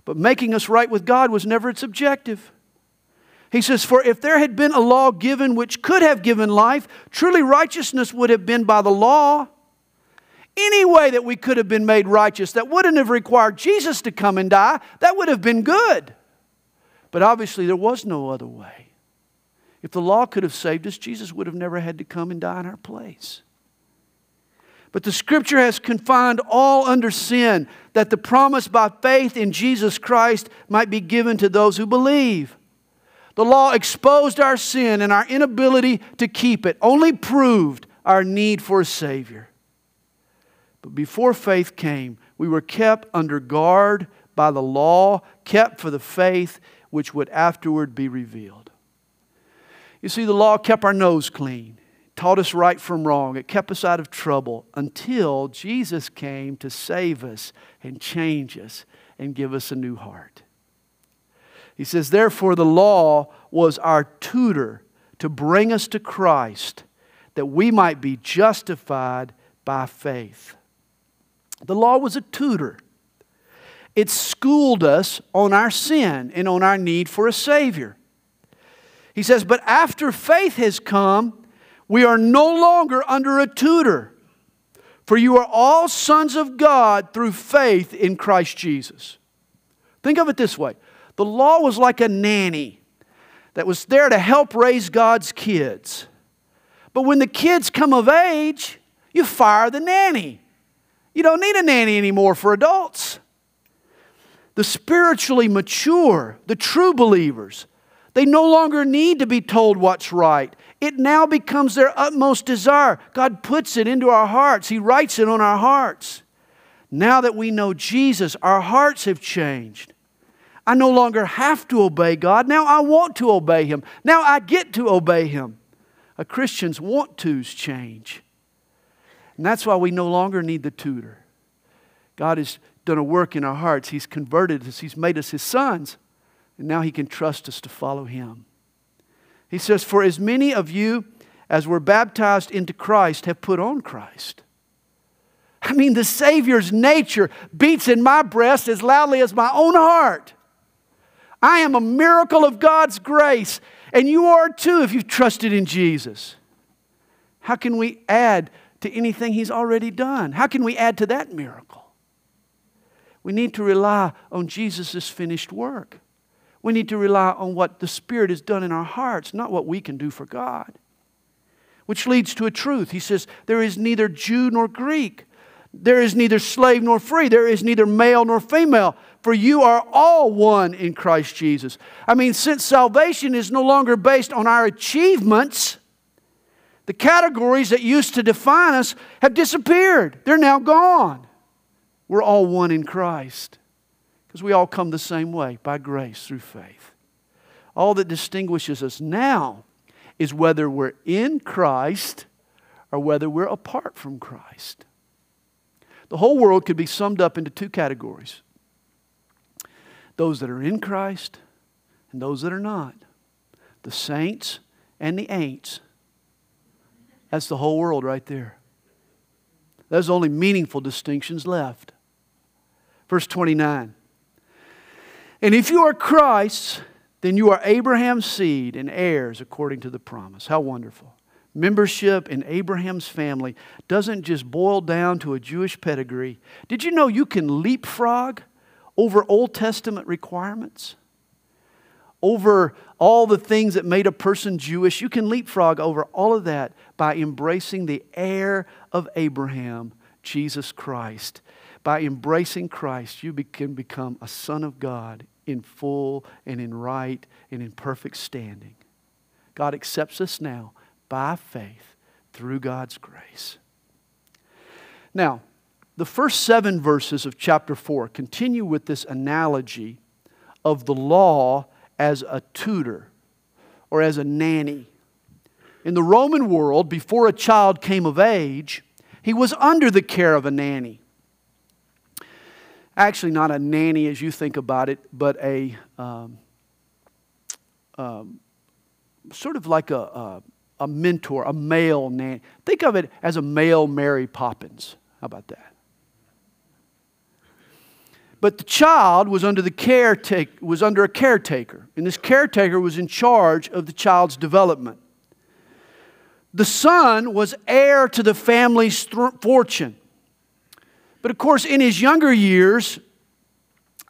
[0.05, 2.53] But making us right with God was never its objective.
[3.51, 6.88] He says, For if there had been a law given which could have given life,
[7.11, 9.49] truly righteousness would have been by the law.
[10.57, 14.12] Any way that we could have been made righteous that wouldn't have required Jesus to
[14.12, 16.14] come and die, that would have been good.
[17.11, 18.93] But obviously, there was no other way.
[19.83, 22.40] If the law could have saved us, Jesus would have never had to come and
[22.40, 23.43] die in our place.
[24.93, 29.99] But the scripture has confined all under sin, that the promise by faith in Jesus
[29.99, 32.57] Christ might be given to those who believe.
[33.35, 38.62] The law exposed our sin and our inability to keep it, only proved our need
[38.62, 39.49] for a Savior.
[40.85, 45.99] But before faith came, we were kept under guard by the law, kept for the
[45.99, 48.70] faith which would afterward be revealed.
[50.03, 51.79] You see, the law kept our nose clean
[52.16, 53.37] taught us right from wrong.
[53.37, 58.85] It kept us out of trouble until Jesus came to save us and change us
[59.18, 60.42] and give us a new heart.
[61.75, 64.83] He says, Therefore, the law was our tutor
[65.18, 66.85] to bring us to Christ
[67.35, 69.33] that we might be justified
[69.64, 70.55] by faith.
[71.66, 72.79] The law was a tutor.
[73.96, 77.96] It schooled us on our sin and on our need for a Savior.
[79.14, 81.46] He says, But after faith has come,
[81.87, 84.14] we are no longer under a tutor,
[85.07, 89.18] for you are all sons of God through faith in Christ Jesus.
[90.03, 90.74] Think of it this way
[91.16, 92.81] the law was like a nanny
[93.55, 96.09] that was there to help raise God's kids.
[96.92, 98.81] But when the kids come of age,
[99.12, 100.43] you fire the nanny.
[101.14, 103.20] You don't need a nanny anymore for adults.
[104.57, 107.66] The spiritually mature, the true believers,
[108.14, 112.98] they no longer need to be told what's right it now becomes their utmost desire.
[113.14, 116.22] God puts it into our hearts, He writes it on our hearts.
[116.90, 119.94] Now that we know Jesus, our hearts have changed.
[120.66, 122.46] I no longer have to obey God.
[122.48, 123.83] Now I want to obey Him.
[124.05, 125.59] Now I get to obey Him.
[126.18, 128.22] A Christian's want to's change.
[129.37, 131.18] And that's why we no longer need the tutor.
[132.16, 133.88] God has done a work in our hearts.
[133.88, 135.97] He's converted us, He's made us His sons.
[136.59, 138.44] And now He can trust us to follow Him.
[139.49, 141.05] He says, For as many of you
[141.49, 144.42] as were baptized into Christ have put on Christ.
[145.62, 150.35] I mean, the Savior's nature beats in my breast as loudly as my own heart.
[151.42, 153.61] I am a miracle of God's grace,
[153.92, 156.37] and you are too if you've trusted in Jesus.
[157.40, 158.51] How can we add
[158.85, 160.33] to anything He's already done?
[160.33, 161.92] How can we add to that miracle?
[163.23, 166.01] We need to rely on Jesus' finished work.
[166.62, 169.66] We need to rely on what the Spirit has done in our hearts, not what
[169.66, 170.79] we can do for God.
[171.87, 172.90] Which leads to a truth.
[172.90, 175.25] He says, There is neither Jew nor Greek.
[175.73, 177.29] There is neither slave nor free.
[177.29, 178.97] There is neither male nor female.
[179.23, 181.79] For you are all one in Christ Jesus.
[182.07, 185.79] I mean, since salvation is no longer based on our achievements,
[186.87, 190.20] the categories that used to define us have disappeared.
[190.25, 191.27] They're now gone.
[192.09, 193.59] We're all one in Christ.
[194.27, 196.92] Because we all come the same way by grace through faith.
[197.75, 199.64] All that distinguishes us now
[200.18, 202.27] is whether we're in Christ
[202.92, 204.85] or whether we're apart from Christ.
[206.09, 208.42] The whole world could be summed up into two categories
[210.16, 211.38] those that are in Christ
[212.12, 212.94] and those that are not.
[213.83, 214.61] The saints
[215.01, 215.81] and the ain'ts.
[217.35, 218.59] That's the whole world right there.
[219.88, 221.90] There's only meaningful distinctions left.
[223.09, 223.97] Verse 29
[225.42, 226.81] and if you are Christ's,
[227.23, 230.47] then you are Abraham's seed and heirs according to the promise.
[230.47, 231.12] How wonderful.
[231.53, 233.57] Membership in Abraham's family
[233.88, 236.38] doesn't just boil down to a Jewish pedigree.
[236.68, 238.42] Did you know you can leapfrog
[238.97, 240.94] over Old Testament requirements?
[242.24, 246.44] Over all the things that made a person Jewish, you can leapfrog over all of
[246.44, 251.42] that by embracing the heir of Abraham, Jesus Christ.
[251.82, 257.26] By embracing Christ, you can become a son of God in full and in right
[257.50, 258.76] and in perfect standing.
[259.54, 260.72] God accepts us now
[261.10, 261.94] by faith
[262.32, 263.58] through God's grace.
[265.12, 265.42] Now,
[265.98, 269.98] the first seven verses of chapter 4 continue with this analogy
[270.64, 271.66] of the law
[271.98, 273.09] as a tutor
[273.90, 274.87] or as a nanny.
[275.85, 278.83] In the Roman world, before a child came of age,
[279.22, 281.00] he was under the care of a nanny.
[282.96, 286.38] Actually, not a nanny as you think about it, but a um,
[287.98, 288.40] um,
[289.33, 290.42] sort of like a, a,
[290.80, 292.40] a mentor, a male nanny.
[292.64, 294.96] Think of it as a male Mary Poppins.
[295.20, 295.73] How about that?
[298.44, 302.98] But the child was under the caretaker, was under a caretaker, and this caretaker was
[302.98, 304.98] in charge of the child's development.
[306.52, 309.96] The son was heir to the family's th- fortune.
[311.22, 312.98] But of course, in his younger years,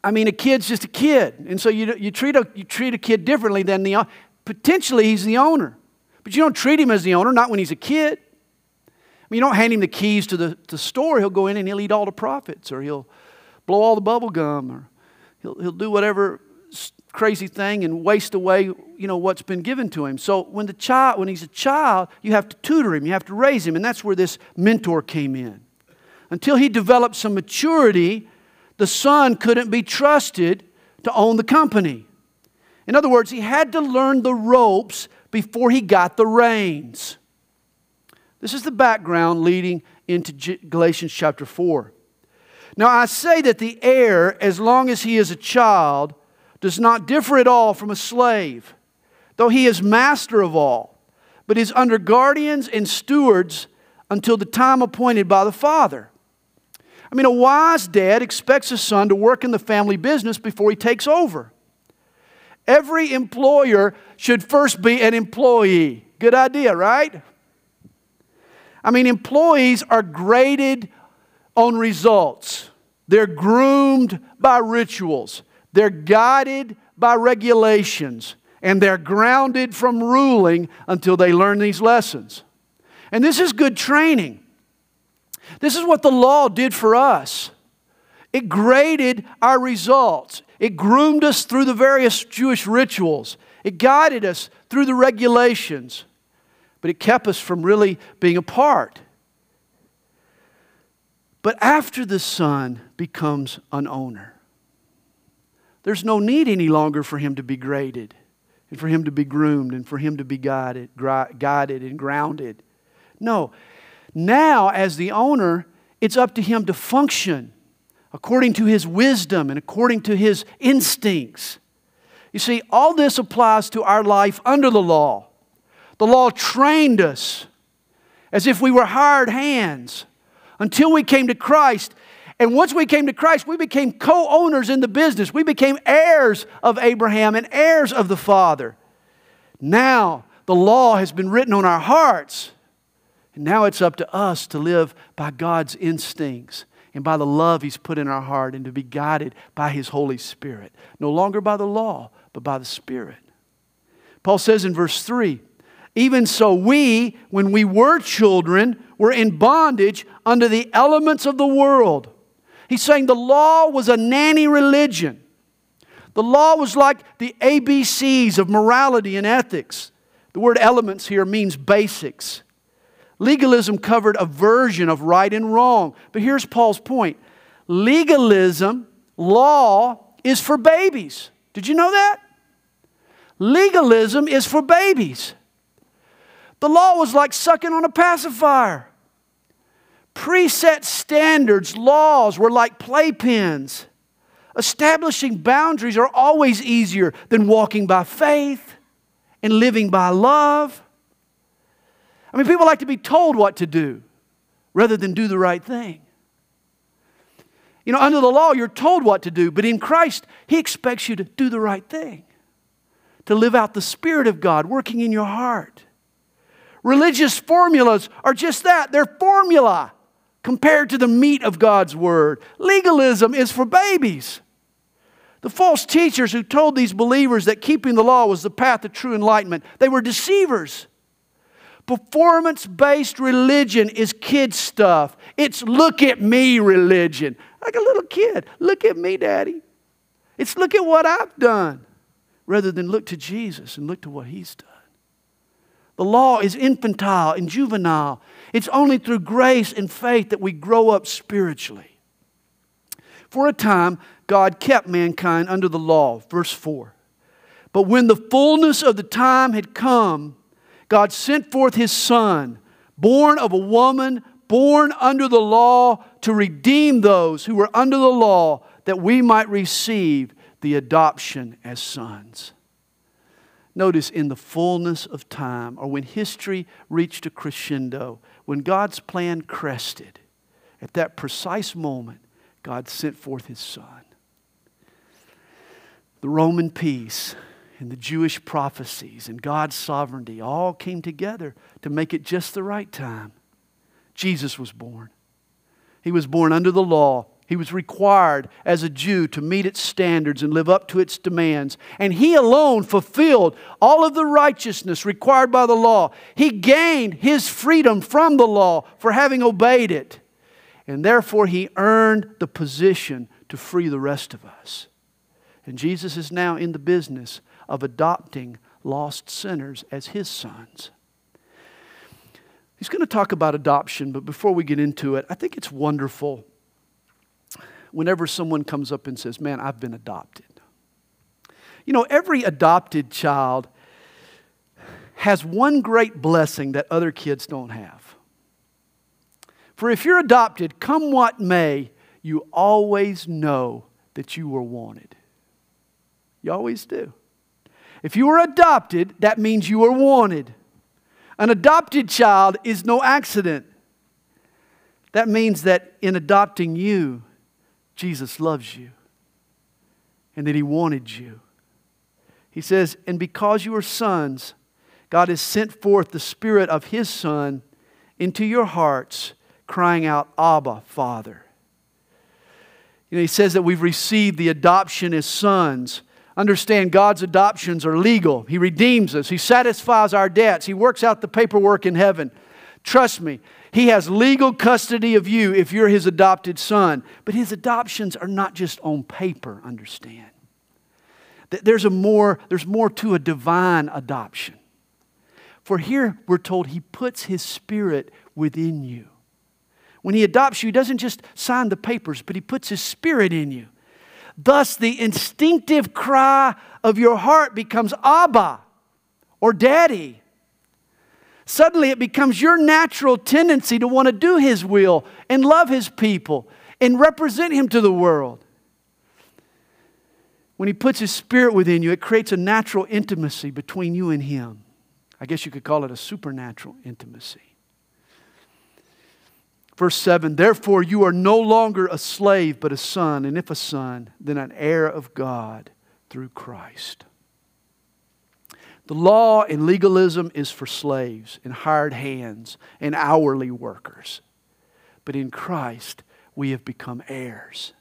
[0.02, 1.34] I mean, a kid's just a kid.
[1.46, 4.04] And so you, you, treat, a, you treat a kid differently than the
[4.44, 5.78] potentially he's the owner.
[6.24, 8.18] But you don't treat him as the owner, not when he's a kid.
[8.18, 11.20] I mean, you don't hand him the keys to the, the store.
[11.20, 13.06] He'll go in and he'll eat all the profits, or he'll
[13.66, 14.88] blow all the bubble gum, or
[15.40, 16.40] he'll, he'll do whatever
[17.12, 20.18] crazy thing and waste away, you know, what's been given to him.
[20.18, 23.24] So when the child, when he's a child, you have to tutor him, you have
[23.26, 25.60] to raise him, and that's where this mentor came in.
[26.30, 28.28] Until he developed some maturity,
[28.76, 30.64] the son couldn't be trusted
[31.04, 32.06] to own the company.
[32.86, 37.18] In other words, he had to learn the ropes before he got the reins.
[38.40, 40.32] This is the background leading into
[40.68, 41.93] Galatians chapter 4.
[42.76, 46.14] Now, I say that the heir, as long as he is a child,
[46.60, 48.74] does not differ at all from a slave,
[49.36, 50.98] though he is master of all,
[51.46, 53.68] but is under guardians and stewards
[54.10, 56.10] until the time appointed by the father.
[57.12, 60.70] I mean, a wise dad expects his son to work in the family business before
[60.70, 61.52] he takes over.
[62.66, 66.06] Every employer should first be an employee.
[66.18, 67.22] Good idea, right?
[68.82, 70.88] I mean, employees are graded
[71.56, 72.70] on results,
[73.06, 81.32] they're groomed by rituals, they're guided by regulations, and they're grounded from ruling until they
[81.32, 82.42] learn these lessons.
[83.12, 84.40] And this is good training.
[85.60, 87.50] This is what the law did for us.
[88.32, 90.42] It graded our results.
[90.58, 93.36] It groomed us through the various Jewish rituals.
[93.62, 96.04] It guided us through the regulations.
[96.80, 99.00] But it kept us from really being apart.
[101.44, 104.40] But after the son becomes an owner,
[105.82, 108.14] there's no need any longer for him to be graded
[108.70, 112.62] and for him to be groomed and for him to be guided, guided and grounded.
[113.20, 113.52] No.
[114.14, 115.66] Now, as the owner,
[116.00, 117.52] it's up to him to function
[118.10, 121.58] according to his wisdom and according to his instincts.
[122.32, 125.26] You see, all this applies to our life under the law.
[125.98, 127.48] The law trained us
[128.32, 130.06] as if we were hired hands
[130.64, 131.94] until we came to Christ.
[132.38, 135.34] And once we came to Christ, we became co owners in the business.
[135.34, 138.74] We became heirs of Abraham and heirs of the Father.
[139.60, 142.52] Now, the law has been written on our hearts.
[143.34, 147.60] And now it's up to us to live by God's instincts and by the love
[147.60, 150.72] He's put in our heart and to be guided by His Holy Spirit.
[150.98, 153.18] No longer by the law, but by the Spirit.
[154.22, 155.42] Paul says in verse 3
[155.94, 161.46] Even so, we, when we were children, were in bondage under the elements of the
[161.46, 162.08] world.
[162.68, 165.22] He's saying the law was a nanny religion.
[166.14, 169.92] The law was like the ABCs of morality and ethics.
[170.32, 172.42] The word elements here means basics.
[173.18, 175.94] Legalism covered a version of right and wrong.
[176.12, 177.16] But here's Paul's point
[177.68, 181.30] legalism, law, is for babies.
[181.52, 182.18] Did you know that?
[183.38, 185.34] Legalism is for babies.
[186.64, 188.88] The law was like sucking on a pacifier.
[190.14, 193.84] Preset standards, laws were like playpens.
[194.56, 198.76] Establishing boundaries are always easier than walking by faith
[199.42, 200.82] and living by love.
[202.32, 204.02] I mean, people like to be told what to do
[204.72, 206.00] rather than do the right thing.
[207.84, 211.10] You know, under the law, you're told what to do, but in Christ, He expects
[211.10, 212.24] you to do the right thing,
[213.26, 215.84] to live out the Spirit of God working in your heart.
[216.84, 219.92] Religious formulas are just that they're formula
[220.44, 222.42] compared to the meat of God's Word.
[222.58, 224.40] Legalism is for babies.
[225.40, 228.88] The false teachers who told these believers that keeping the law was the path to
[228.88, 230.86] true enlightenment, they were deceivers.
[231.86, 235.16] Performance based religion is kid stuff.
[235.36, 237.36] It's look at me religion.
[237.62, 238.46] Like a little kid.
[238.58, 239.62] Look at me, daddy.
[240.36, 241.86] It's look at what I've done
[242.46, 244.73] rather than look to Jesus and look to what he's done.
[245.96, 248.20] The law is infantile and juvenile.
[248.52, 251.98] It's only through grace and faith that we grow up spiritually.
[253.28, 256.20] For a time, God kept mankind under the law.
[256.30, 256.94] Verse 4.
[257.72, 260.36] But when the fullness of the time had come,
[260.88, 262.58] God sent forth his Son,
[262.96, 268.06] born of a woman, born under the law, to redeem those who were under the
[268.06, 272.52] law, that we might receive the adoption as sons.
[273.74, 279.42] Notice in the fullness of time, or when history reached a crescendo, when God's plan
[279.42, 280.20] crested,
[280.80, 282.20] at that precise moment,
[282.62, 284.04] God sent forth his Son.
[286.20, 287.34] The Roman peace
[287.78, 292.62] and the Jewish prophecies and God's sovereignty all came together to make it just the
[292.62, 293.32] right time.
[294.14, 295.10] Jesus was born.
[296.02, 297.26] He was born under the law.
[297.46, 301.18] He was required as a Jew to meet its standards and live up to its
[301.18, 301.76] demands.
[301.98, 306.10] And he alone fulfilled all of the righteousness required by the law.
[306.34, 310.20] He gained his freedom from the law for having obeyed it.
[310.86, 314.86] And therefore, he earned the position to free the rest of us.
[315.66, 320.90] And Jesus is now in the business of adopting lost sinners as his sons.
[322.76, 325.72] He's going to talk about adoption, but before we get into it, I think it's
[325.72, 326.44] wonderful
[327.94, 330.60] whenever someone comes up and says, Man, I've been adopted.
[331.84, 333.68] You know, every adopted child
[335.16, 338.16] has one great blessing that other kids don't have.
[339.76, 341.90] For if you're adopted, come what may,
[342.22, 345.16] you always know that you were wanted.
[346.42, 347.12] You always do.
[348.02, 350.54] If you were adopted, that means you were wanted.
[351.38, 353.66] An adopted child is no accident.
[355.12, 357.22] That means that in adopting you,
[357.94, 358.90] Jesus loves you
[360.36, 361.40] and that He wanted you.
[362.50, 364.54] He says, And because you are sons,
[365.10, 367.62] God has sent forth the Spirit of His Son
[368.18, 369.34] into your hearts,
[369.66, 371.44] crying out, Abba, Father.
[373.10, 376.02] You know, He says that we've received the adoption as sons.
[376.36, 378.42] Understand God's adoptions are legal.
[378.42, 382.30] He redeems us, He satisfies our debts, He works out the paperwork in heaven.
[382.82, 383.40] Trust me,
[383.74, 387.02] He has legal custody of you if you're His adopted son.
[387.24, 390.30] But His adoptions are not just on paper, understand.
[391.50, 394.54] There's, a more, there's more to a divine adoption.
[395.64, 399.08] For here we're told He puts His Spirit within you.
[400.02, 403.32] When He adopts you, He doesn't just sign the papers, but He puts His Spirit
[403.32, 403.66] in you.
[404.38, 406.54] Thus, the instinctive cry
[406.84, 408.60] of your heart becomes Abba
[409.40, 410.20] or Daddy.
[411.46, 415.88] Suddenly, it becomes your natural tendency to want to do His will and love His
[415.88, 416.48] people
[416.80, 418.44] and represent Him to the world.
[420.56, 424.22] When He puts His Spirit within you, it creates a natural intimacy between you and
[424.22, 424.64] Him.
[425.20, 427.56] I guess you could call it a supernatural intimacy.
[429.76, 433.54] Verse 7 Therefore, you are no longer a slave, but a son, and if a
[433.54, 435.70] son, then an heir of God
[436.10, 437.04] through Christ.
[438.86, 444.20] The law and legalism is for slaves and hired hands and hourly workers.
[445.04, 446.02] But in Christ,
[446.34, 447.72] we have become heirs.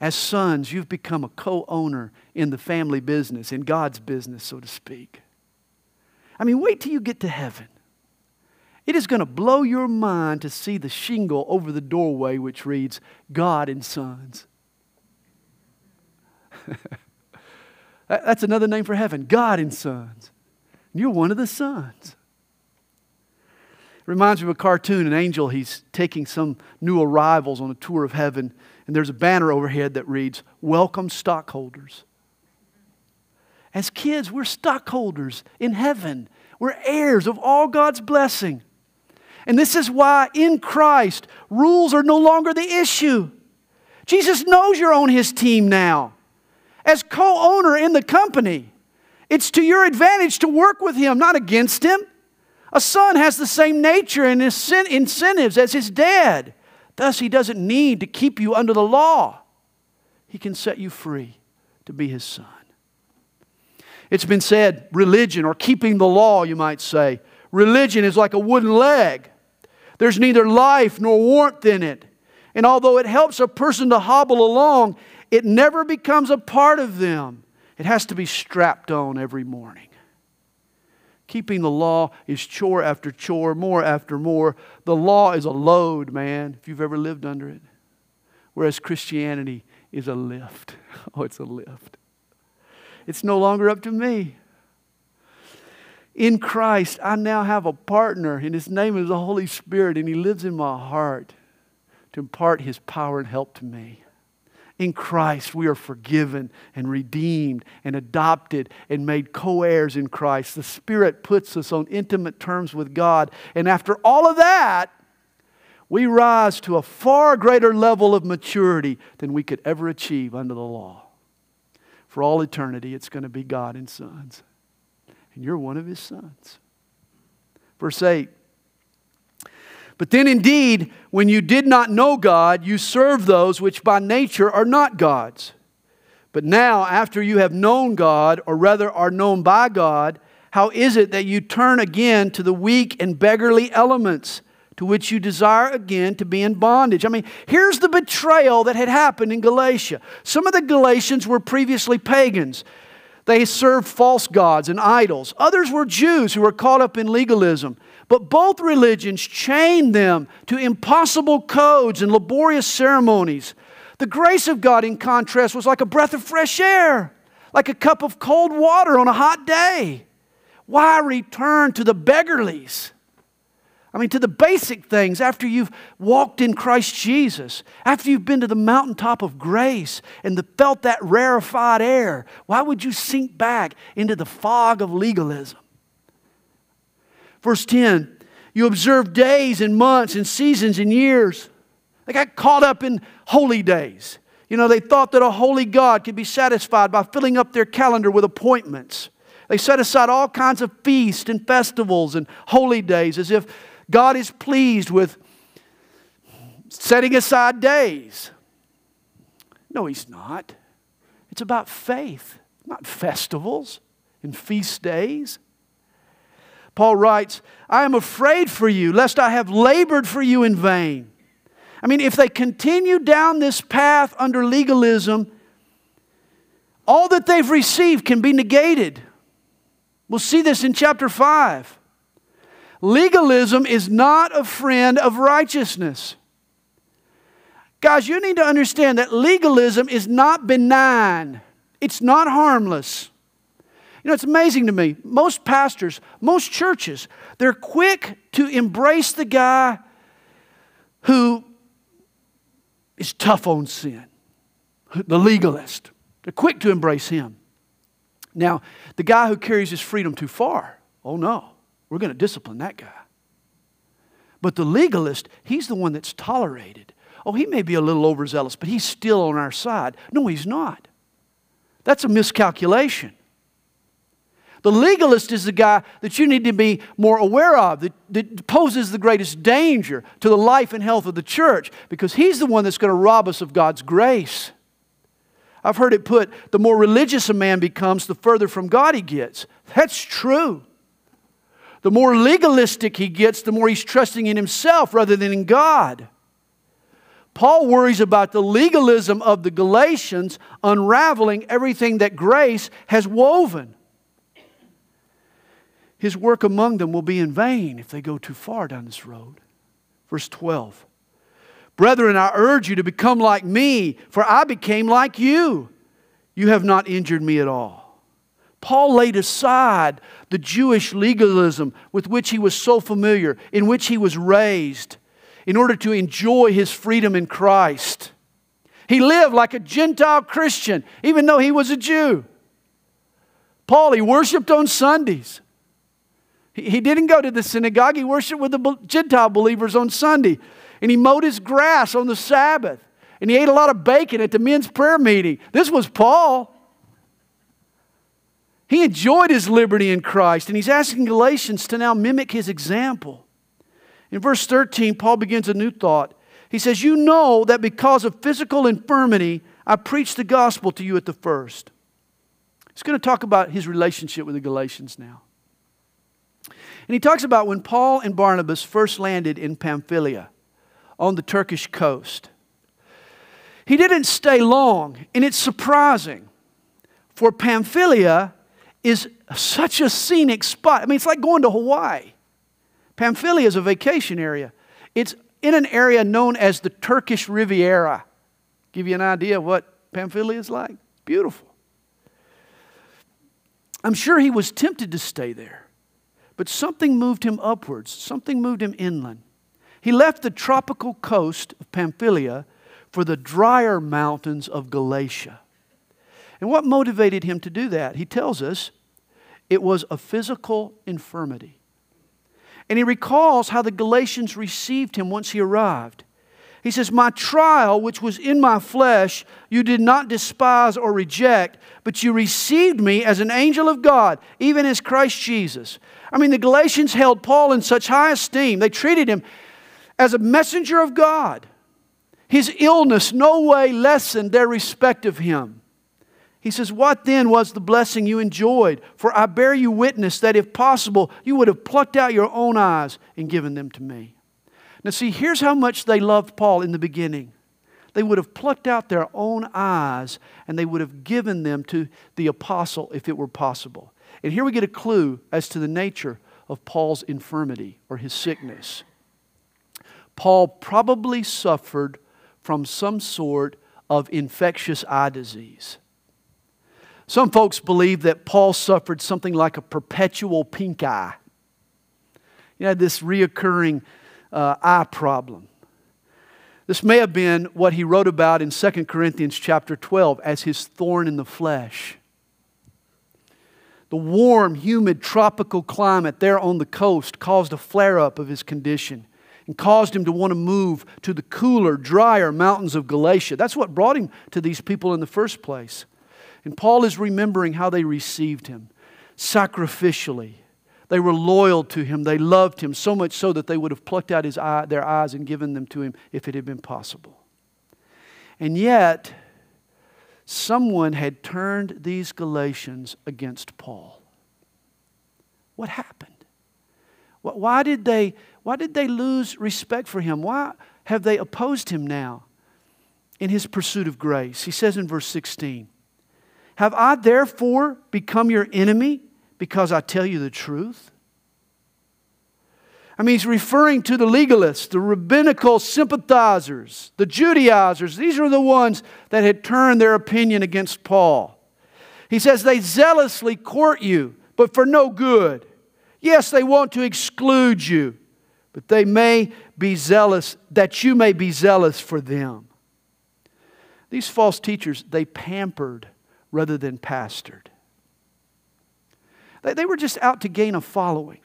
[0.00, 4.58] As sons, you've become a co owner in the family business, in God's business, so
[4.58, 5.22] to speak.
[6.38, 7.68] I mean, wait till you get to heaven.
[8.86, 12.66] It is going to blow your mind to see the shingle over the doorway which
[12.66, 13.00] reads,
[13.32, 14.46] God and Sons.
[18.08, 20.30] That's another name for heaven God and Sons.
[20.92, 22.14] You're one of the sons.
[24.06, 28.04] Reminds me of a cartoon, an angel, he's taking some new arrivals on a tour
[28.04, 28.52] of heaven,
[28.86, 32.04] and there's a banner overhead that reads, Welcome, stockholders.
[33.72, 36.28] As kids, we're stockholders in heaven.
[36.60, 38.62] We're heirs of all God's blessing.
[39.46, 43.30] And this is why in Christ, rules are no longer the issue.
[44.06, 46.13] Jesus knows you're on his team now.
[46.84, 48.72] As co owner in the company,
[49.30, 52.00] it's to your advantage to work with him, not against him.
[52.72, 56.54] A son has the same nature and incentives as his dad.
[56.96, 59.42] Thus, he doesn't need to keep you under the law.
[60.26, 61.38] He can set you free
[61.86, 62.46] to be his son.
[64.10, 67.20] It's been said religion, or keeping the law, you might say,
[67.52, 69.30] religion is like a wooden leg.
[69.98, 72.04] There's neither life nor warmth in it.
[72.54, 74.96] And although it helps a person to hobble along,
[75.34, 77.42] it never becomes a part of them.
[77.76, 79.88] It has to be strapped on every morning.
[81.26, 84.54] Keeping the law is chore after chore, more after more.
[84.84, 87.62] The law is a load, man, if you've ever lived under it.
[88.52, 90.76] Whereas Christianity is a lift.
[91.16, 91.96] Oh, it's a lift.
[93.04, 94.36] It's no longer up to me.
[96.14, 100.06] In Christ, I now have a partner, and his name is the Holy Spirit, and
[100.06, 101.34] he lives in my heart
[102.12, 104.03] to impart his power and help to me.
[104.78, 110.56] In Christ, we are forgiven and redeemed and adopted and made co heirs in Christ.
[110.56, 113.30] The Spirit puts us on intimate terms with God.
[113.54, 114.90] And after all of that,
[115.88, 120.54] we rise to a far greater level of maturity than we could ever achieve under
[120.54, 121.02] the law.
[122.08, 124.42] For all eternity, it's going to be God and sons.
[125.34, 126.58] And you're one of his sons.
[127.78, 128.28] Verse 8
[129.96, 134.50] but then indeed, when you did not know God, you served those which by nature
[134.50, 135.52] are not God's.
[136.32, 140.18] But now, after you have known God, or rather are known by God,
[140.50, 144.42] how is it that you turn again to the weak and beggarly elements
[144.76, 147.04] to which you desire again to be in bondage?
[147.04, 150.00] I mean, here's the betrayal that had happened in Galatia.
[150.24, 152.64] Some of the Galatians were previously pagans.
[153.26, 155.34] They served false gods and idols.
[155.38, 157.76] Others were Jews who were caught up in legalism.
[158.08, 163.54] But both religions chained them to impossible codes and laborious ceremonies.
[163.98, 167.14] The grace of God, in contrast, was like a breath of fresh air,
[167.52, 170.06] like a cup of cold water on a hot day.
[170.66, 172.90] Why return to the beggarlies?
[173.94, 178.40] I mean, to the basic things after you've walked in Christ Jesus, after you've been
[178.40, 182.26] to the mountaintop of grace and the, felt that rarefied air.
[182.46, 185.58] Why would you sink back into the fog of legalism?
[187.44, 188.16] Verse 10
[188.54, 191.50] You observe days and months and seasons and years.
[192.06, 194.18] They got caught up in holy days.
[194.48, 197.64] You know, they thought that a holy God could be satisfied by filling up their
[197.64, 199.10] calendar with appointments.
[199.48, 203.46] They set aside all kinds of feasts and festivals and holy days as if
[203.90, 205.18] God is pleased with
[206.68, 208.30] setting aside days.
[209.70, 210.54] No, He's not.
[211.30, 213.80] It's about faith, not festivals
[214.22, 215.38] and feast days.
[216.74, 221.10] Paul writes, I am afraid for you, lest I have labored for you in vain.
[221.82, 225.30] I mean, if they continue down this path under legalism,
[226.86, 229.02] all that they've received can be negated.
[230.08, 231.78] We'll see this in chapter 5.
[232.80, 236.16] Legalism is not a friend of righteousness.
[237.80, 241.40] Guys, you need to understand that legalism is not benign,
[241.80, 243.10] it's not harmless.
[244.04, 244.96] You know, it's amazing to me.
[245.02, 249.78] Most pastors, most churches, they're quick to embrace the guy
[251.02, 251.42] who
[252.98, 254.04] is tough on sin,
[254.94, 255.90] the legalist.
[256.22, 257.38] They're quick to embrace him.
[258.34, 258.60] Now,
[258.96, 261.52] the guy who carries his freedom too far, oh no,
[261.88, 262.92] we're going to discipline that guy.
[264.42, 266.92] But the legalist, he's the one that's tolerated.
[267.24, 269.96] Oh, he may be a little overzealous, but he's still on our side.
[270.12, 270.88] No, he's not.
[271.84, 273.14] That's a miscalculation.
[274.64, 278.46] The legalist is the guy that you need to be more aware of, that, that,
[278.46, 282.46] poses the greatest danger to the life and health of the church, because he's the
[282.46, 284.52] one that's going to rob us of God's grace.
[285.62, 289.02] I've heard it put the more religious a man becomes, the further from God he
[289.02, 289.44] gets.
[289.74, 290.62] That's true.
[291.82, 296.08] The more legalistic he gets, the more he's trusting in himself rather than in God.
[297.34, 303.74] Paul worries about the legalism of the Galatians unraveling everything that grace has woven
[306.04, 309.06] his work among them will be in vain if they go too far down this
[309.06, 309.40] road.
[310.10, 310.84] Verse 12
[311.76, 315.70] Brethren, I urge you to become like me, for I became like you.
[316.34, 318.02] You have not injured me at all.
[318.60, 323.96] Paul laid aside the Jewish legalism with which he was so familiar, in which he
[323.96, 324.98] was raised,
[325.46, 328.12] in order to enjoy his freedom in Christ.
[328.90, 332.26] He lived like a Gentile Christian, even though he was a Jew.
[333.66, 335.40] Paul, he worshiped on Sundays.
[336.54, 337.96] He didn't go to the synagogue.
[337.96, 340.38] He worshiped with the Gentile believers on Sunday.
[340.80, 342.80] And he mowed his grass on the Sabbath.
[343.20, 345.40] And he ate a lot of bacon at the men's prayer meeting.
[345.52, 346.54] This was Paul.
[348.68, 350.48] He enjoyed his liberty in Christ.
[350.48, 353.26] And he's asking Galatians to now mimic his example.
[354.12, 356.14] In verse 13, Paul begins a new thought.
[356.50, 360.96] He says, You know that because of physical infirmity, I preached the gospel to you
[360.96, 361.72] at the first.
[362.72, 365.23] He's going to talk about his relationship with the Galatians now.
[366.86, 370.28] And he talks about when Paul and Barnabas first landed in Pamphylia
[370.98, 372.30] on the Turkish coast.
[373.66, 376.28] He didn't stay long, and it's surprising,
[377.14, 378.34] for Pamphylia
[378.82, 380.82] is such a scenic spot.
[380.82, 382.12] I mean, it's like going to Hawaii.
[382.96, 384.52] Pamphylia is a vacation area.
[384.94, 388.04] It's in an area known as the Turkish Riviera.
[388.72, 390.76] Give you an idea of what Pamphylia is like.
[391.04, 391.48] Beautiful.
[393.82, 395.63] I'm sure he was tempted to stay there.
[396.36, 399.22] But something moved him upwards, something moved him inland.
[399.80, 402.46] He left the tropical coast of Pamphylia
[402.90, 405.40] for the drier mountains of Galatia.
[406.40, 407.96] And what motivated him to do that?
[407.96, 408.70] He tells us
[409.50, 411.58] it was a physical infirmity.
[412.68, 416.03] And he recalls how the Galatians received him once he arrived.
[416.64, 421.58] He says, My trial, which was in my flesh, you did not despise or reject,
[421.84, 425.78] but you received me as an angel of God, even as Christ Jesus.
[426.10, 428.60] I mean, the Galatians held Paul in such high esteem.
[428.60, 429.22] They treated him
[429.98, 431.46] as a messenger of God.
[432.28, 435.60] His illness no way lessened their respect of him.
[436.40, 438.80] He says, What then was the blessing you enjoyed?
[438.96, 442.56] For I bear you witness that if possible, you would have plucked out your own
[442.56, 444.13] eyes and given them to me.
[444.84, 447.32] Now, see, here's how much they loved Paul in the beginning.
[447.94, 451.88] They would have plucked out their own eyes and they would have given them to
[452.16, 453.92] the apostle if it were possible.
[454.22, 458.12] And here we get a clue as to the nature of Paul's infirmity or his
[458.12, 458.82] sickness.
[460.16, 461.98] Paul probably suffered
[462.42, 463.56] from some sort
[463.88, 465.78] of infectious eye disease.
[467.06, 471.14] Some folks believe that Paul suffered something like a perpetual pink eye.
[472.58, 473.82] He had this reoccurring
[474.34, 475.48] uh, eye problem.
[476.66, 480.66] This may have been what he wrote about in 2 Corinthians chapter 12 as his
[480.66, 481.98] thorn in the flesh.
[483.90, 488.42] The warm, humid, tropical climate there on the coast caused a flare up of his
[488.42, 489.06] condition
[489.46, 493.36] and caused him to want to move to the cooler, drier mountains of Galatia.
[493.36, 495.84] That's what brought him to these people in the first place.
[496.44, 498.70] And Paul is remembering how they received him
[499.16, 500.34] sacrificially.
[500.94, 502.04] They were loyal to him.
[502.04, 504.86] They loved him so much so that they would have plucked out his eye, their
[504.86, 507.18] eyes and given them to him if it had been possible.
[508.38, 509.12] And yet,
[510.24, 514.02] someone had turned these Galatians against Paul.
[515.56, 516.24] What happened?
[517.22, 518.14] Why did they,
[518.44, 520.22] why did they lose respect for him?
[520.22, 520.52] Why
[520.84, 522.26] have they opposed him now
[523.18, 524.44] in his pursuit of grace?
[524.44, 525.66] He says in verse 16,
[526.54, 529.00] have I therefore become your enemy
[529.38, 530.90] because I tell you the truth?
[532.96, 537.96] I mean, he's referring to the legalists, the rabbinical sympathizers, the Judaizers.
[537.96, 541.38] These are the ones that had turned their opinion against Paul.
[542.08, 545.44] He says they zealously court you, but for no good.
[546.00, 547.96] Yes, they want to exclude you,
[548.52, 552.48] but they may be zealous, that you may be zealous for them.
[553.90, 555.88] These false teachers, they pampered
[556.30, 557.46] rather than pastored.
[559.44, 561.20] They, were just out to gain a following.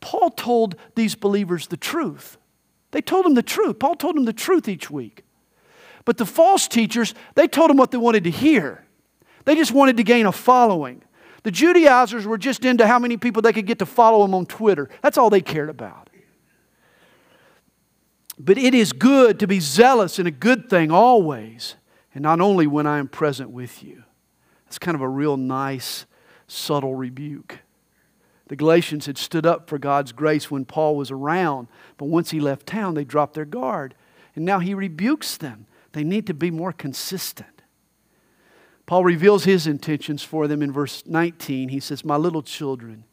[0.00, 2.36] Paul told these believers the truth.
[2.90, 3.78] They told them the truth.
[3.78, 5.22] Paul told them the truth each week.
[6.04, 8.84] But the false teachers, they told them what they wanted to hear.
[9.44, 11.02] They just wanted to gain a following.
[11.42, 14.46] The Judaizers were just into how many people they could get to follow them on
[14.46, 14.88] Twitter.
[15.02, 16.10] That's all they cared about.
[18.38, 21.76] But it is good to be zealous in a good thing always,
[22.14, 24.04] and not only when I am present with you.
[24.66, 26.06] It's kind of a real nice,
[26.50, 27.60] subtle rebuke.
[28.48, 32.40] The Galatians had stood up for God's grace when Paul was around, but once he
[32.40, 33.94] left town, they dropped their guard.
[34.34, 35.66] And now he rebukes them.
[35.92, 37.62] They need to be more consistent.
[38.86, 41.68] Paul reveals his intentions for them in verse 19.
[41.68, 43.04] He says, My little children,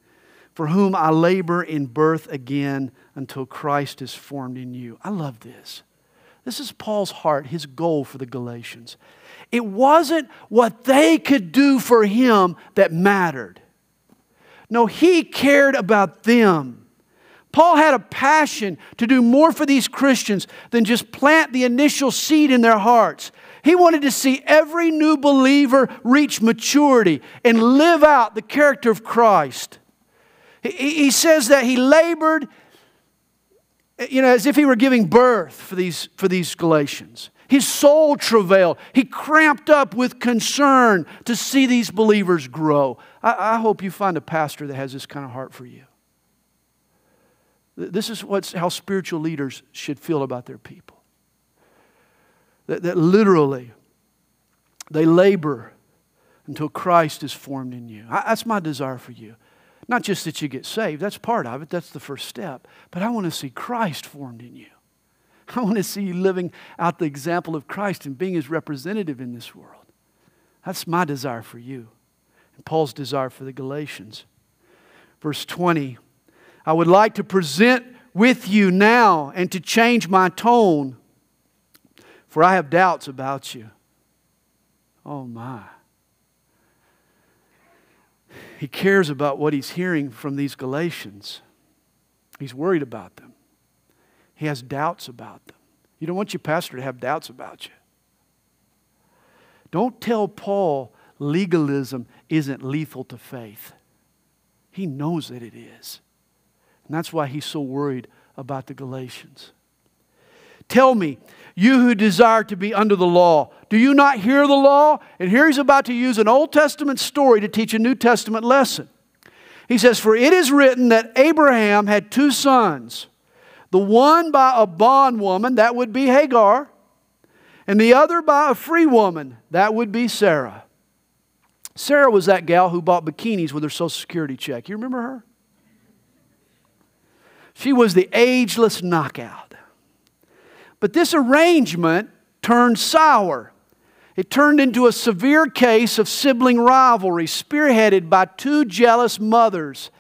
[0.56, 4.98] for whom I labor in birth again until Christ is formed in you.
[5.04, 5.84] I love this.
[6.46, 8.98] This is Paul's heart, his goal for the Galatians.
[9.52, 13.62] It wasn't what they could do for him that mattered.
[14.70, 16.88] No, he cared about them.
[17.52, 22.12] Paul had a passion to do more for these Christians than just plant the initial
[22.12, 23.32] seed in their hearts.
[23.64, 29.04] He wanted to see every new believer reach maturity and live out the character of
[29.04, 29.80] Christ.
[30.62, 32.48] He, says that he labored,
[34.10, 37.30] you know, as if he were giving birth for these, for these Galatians.
[37.48, 38.78] His soul travailed.
[38.94, 42.98] He cramped up with concern to see these believers grow.
[43.24, 45.84] I, I, hope you find a pastor that has this kind of heart for you.
[47.78, 51.02] This is what's, how spiritual leaders should feel about their people.
[52.66, 53.72] That, that literally,
[54.92, 55.74] they labor
[56.48, 58.06] until Christ is formed in you.
[58.10, 59.36] I, that's my desire for you.
[59.88, 62.68] Not just that you get saved, that's part of it, that's the first step.
[62.92, 64.68] But I want to see Christ formed in you.
[65.56, 69.22] I want to see you living out the example of Christ and being his representative
[69.22, 69.86] in this world.
[70.66, 71.88] That's my desire for you.
[72.56, 74.26] And Paul's desire for the Galatians.
[75.22, 75.98] Verse 20
[76.66, 80.98] I would like to present with you now and to change my tone,
[82.28, 83.70] for I have doubts about you.
[85.06, 85.64] Oh, my.
[88.60, 91.42] He cares about what he's hearing from these Galatians.
[92.38, 93.34] He's worried about them.
[94.38, 95.58] He has doubts about them.
[96.00, 97.72] You don't want your pastor to have doubts about you.
[99.72, 103.74] Don't tell Paul legalism isn't lethal to faith.
[104.72, 106.02] He knows that it is.
[106.88, 108.08] And that's why he's so worried
[108.38, 109.54] about the Galatians.
[110.70, 111.18] Tell me,
[111.56, 115.00] you who desire to be under the law, do you not hear the law?
[115.18, 118.46] And here he's about to use an Old Testament story to teach a New Testament
[118.46, 118.88] lesson.
[119.68, 123.08] He says, For it is written that Abraham had two sons,
[123.72, 126.70] the one by a bondwoman, that would be Hagar,
[127.66, 130.64] and the other by a free woman, that would be Sarah.
[131.76, 134.68] Sarah was that gal who bought bikinis with her Social Security check.
[134.68, 135.24] You remember her?
[137.54, 139.56] She was the ageless knockout.
[140.80, 142.10] But this arrangement
[142.42, 143.52] turned sour.
[144.16, 149.92] It turned into a severe case of sibling rivalry, spearheaded by two jealous mothers.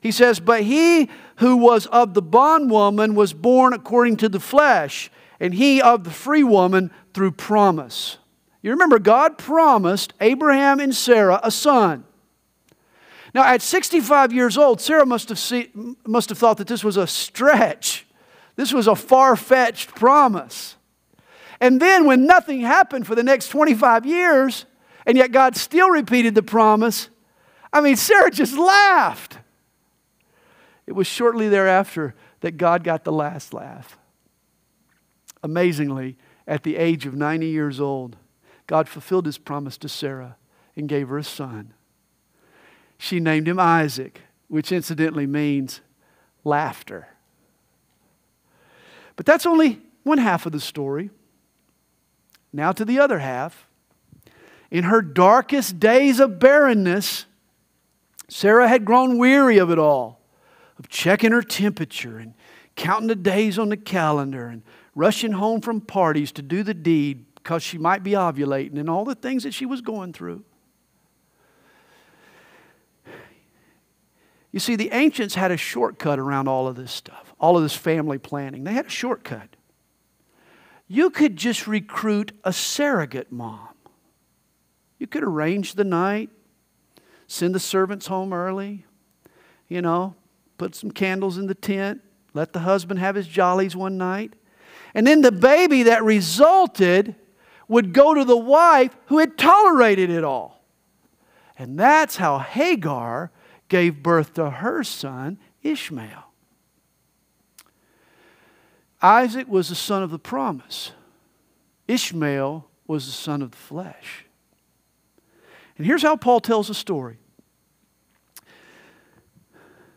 [0.00, 1.08] He says, But he
[1.40, 5.10] who was of the bondwoman was born according to the flesh,
[5.40, 8.18] and he of the free woman through promise.
[8.60, 12.04] You remember, God promised Abraham and Sarah a son.
[13.32, 15.70] Now, at 65 years old, Sarah must have, see,
[16.06, 18.06] must have thought that this was a stretch.
[18.56, 20.76] This was a far fetched promise.
[21.58, 24.66] And then, when nothing happened for the next 25 years,
[25.06, 27.08] and yet God still repeated the promise,
[27.72, 29.38] I mean, Sarah just laughed.
[30.90, 33.96] It was shortly thereafter that God got the last laugh.
[35.40, 36.16] Amazingly,
[36.48, 38.16] at the age of 90 years old,
[38.66, 40.34] God fulfilled his promise to Sarah
[40.74, 41.74] and gave her a son.
[42.98, 45.80] She named him Isaac, which incidentally means
[46.42, 47.06] laughter.
[49.14, 51.10] But that's only one half of the story.
[52.52, 53.68] Now to the other half.
[54.72, 57.26] In her darkest days of barrenness,
[58.26, 60.19] Sarah had grown weary of it all,
[60.80, 62.32] of checking her temperature and
[62.74, 64.62] counting the days on the calendar and
[64.94, 69.04] rushing home from parties to do the deed because she might be ovulating and all
[69.04, 70.42] the things that she was going through.
[74.52, 77.76] You see, the ancients had a shortcut around all of this stuff, all of this
[77.76, 78.64] family planning.
[78.64, 79.56] They had a shortcut.
[80.88, 83.68] You could just recruit a surrogate mom.
[84.98, 86.30] You could arrange the night,
[87.26, 88.86] send the servants home early,
[89.68, 90.14] you know,
[90.60, 92.02] put some candles in the tent,
[92.34, 94.34] let the husband have his jollies one night.
[94.92, 97.14] And then the baby that resulted
[97.66, 100.62] would go to the wife who had tolerated it all.
[101.56, 103.30] And that's how Hagar
[103.68, 106.24] gave birth to her son, Ishmael.
[109.00, 110.92] Isaac was the son of the promise,
[111.88, 114.26] Ishmael was the son of the flesh.
[115.78, 117.16] And here's how Paul tells the story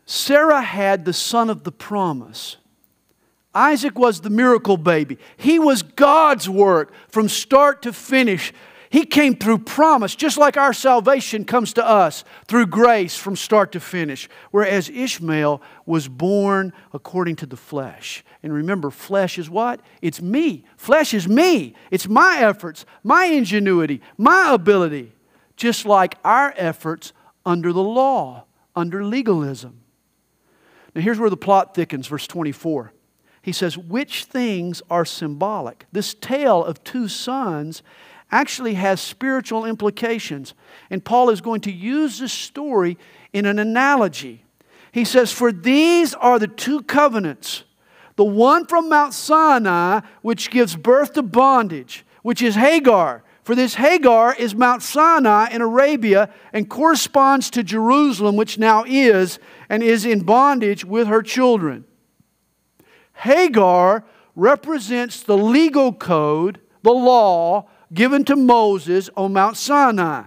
[0.06, 2.56] Sarah had the son of the promise.
[3.54, 5.18] Isaac was the miracle baby.
[5.36, 8.52] He was God's work from start to finish.
[8.90, 13.72] He came through promise, just like our salvation comes to us through grace from start
[13.72, 14.28] to finish.
[14.50, 18.24] Whereas Ishmael was born according to the flesh.
[18.42, 19.80] And remember, flesh is what?
[20.02, 20.64] It's me.
[20.76, 21.74] Flesh is me.
[21.90, 25.12] It's my efforts, my ingenuity, my ability.
[25.56, 27.12] Just like our efforts
[27.46, 28.44] under the law,
[28.74, 29.80] under legalism.
[30.94, 32.92] Now, here's where the plot thickens, verse 24.
[33.42, 35.86] He says, Which things are symbolic?
[35.92, 37.82] This tale of two sons
[38.30, 40.54] actually has spiritual implications.
[40.90, 42.96] And Paul is going to use this story
[43.32, 44.44] in an analogy.
[44.92, 47.64] He says, For these are the two covenants
[48.16, 53.23] the one from Mount Sinai, which gives birth to bondage, which is Hagar.
[53.44, 59.38] For this Hagar is Mount Sinai in Arabia and corresponds to Jerusalem, which now is,
[59.68, 61.84] and is in bondage with her children.
[63.12, 70.24] Hagar represents the legal code, the law given to Moses on Mount Sinai.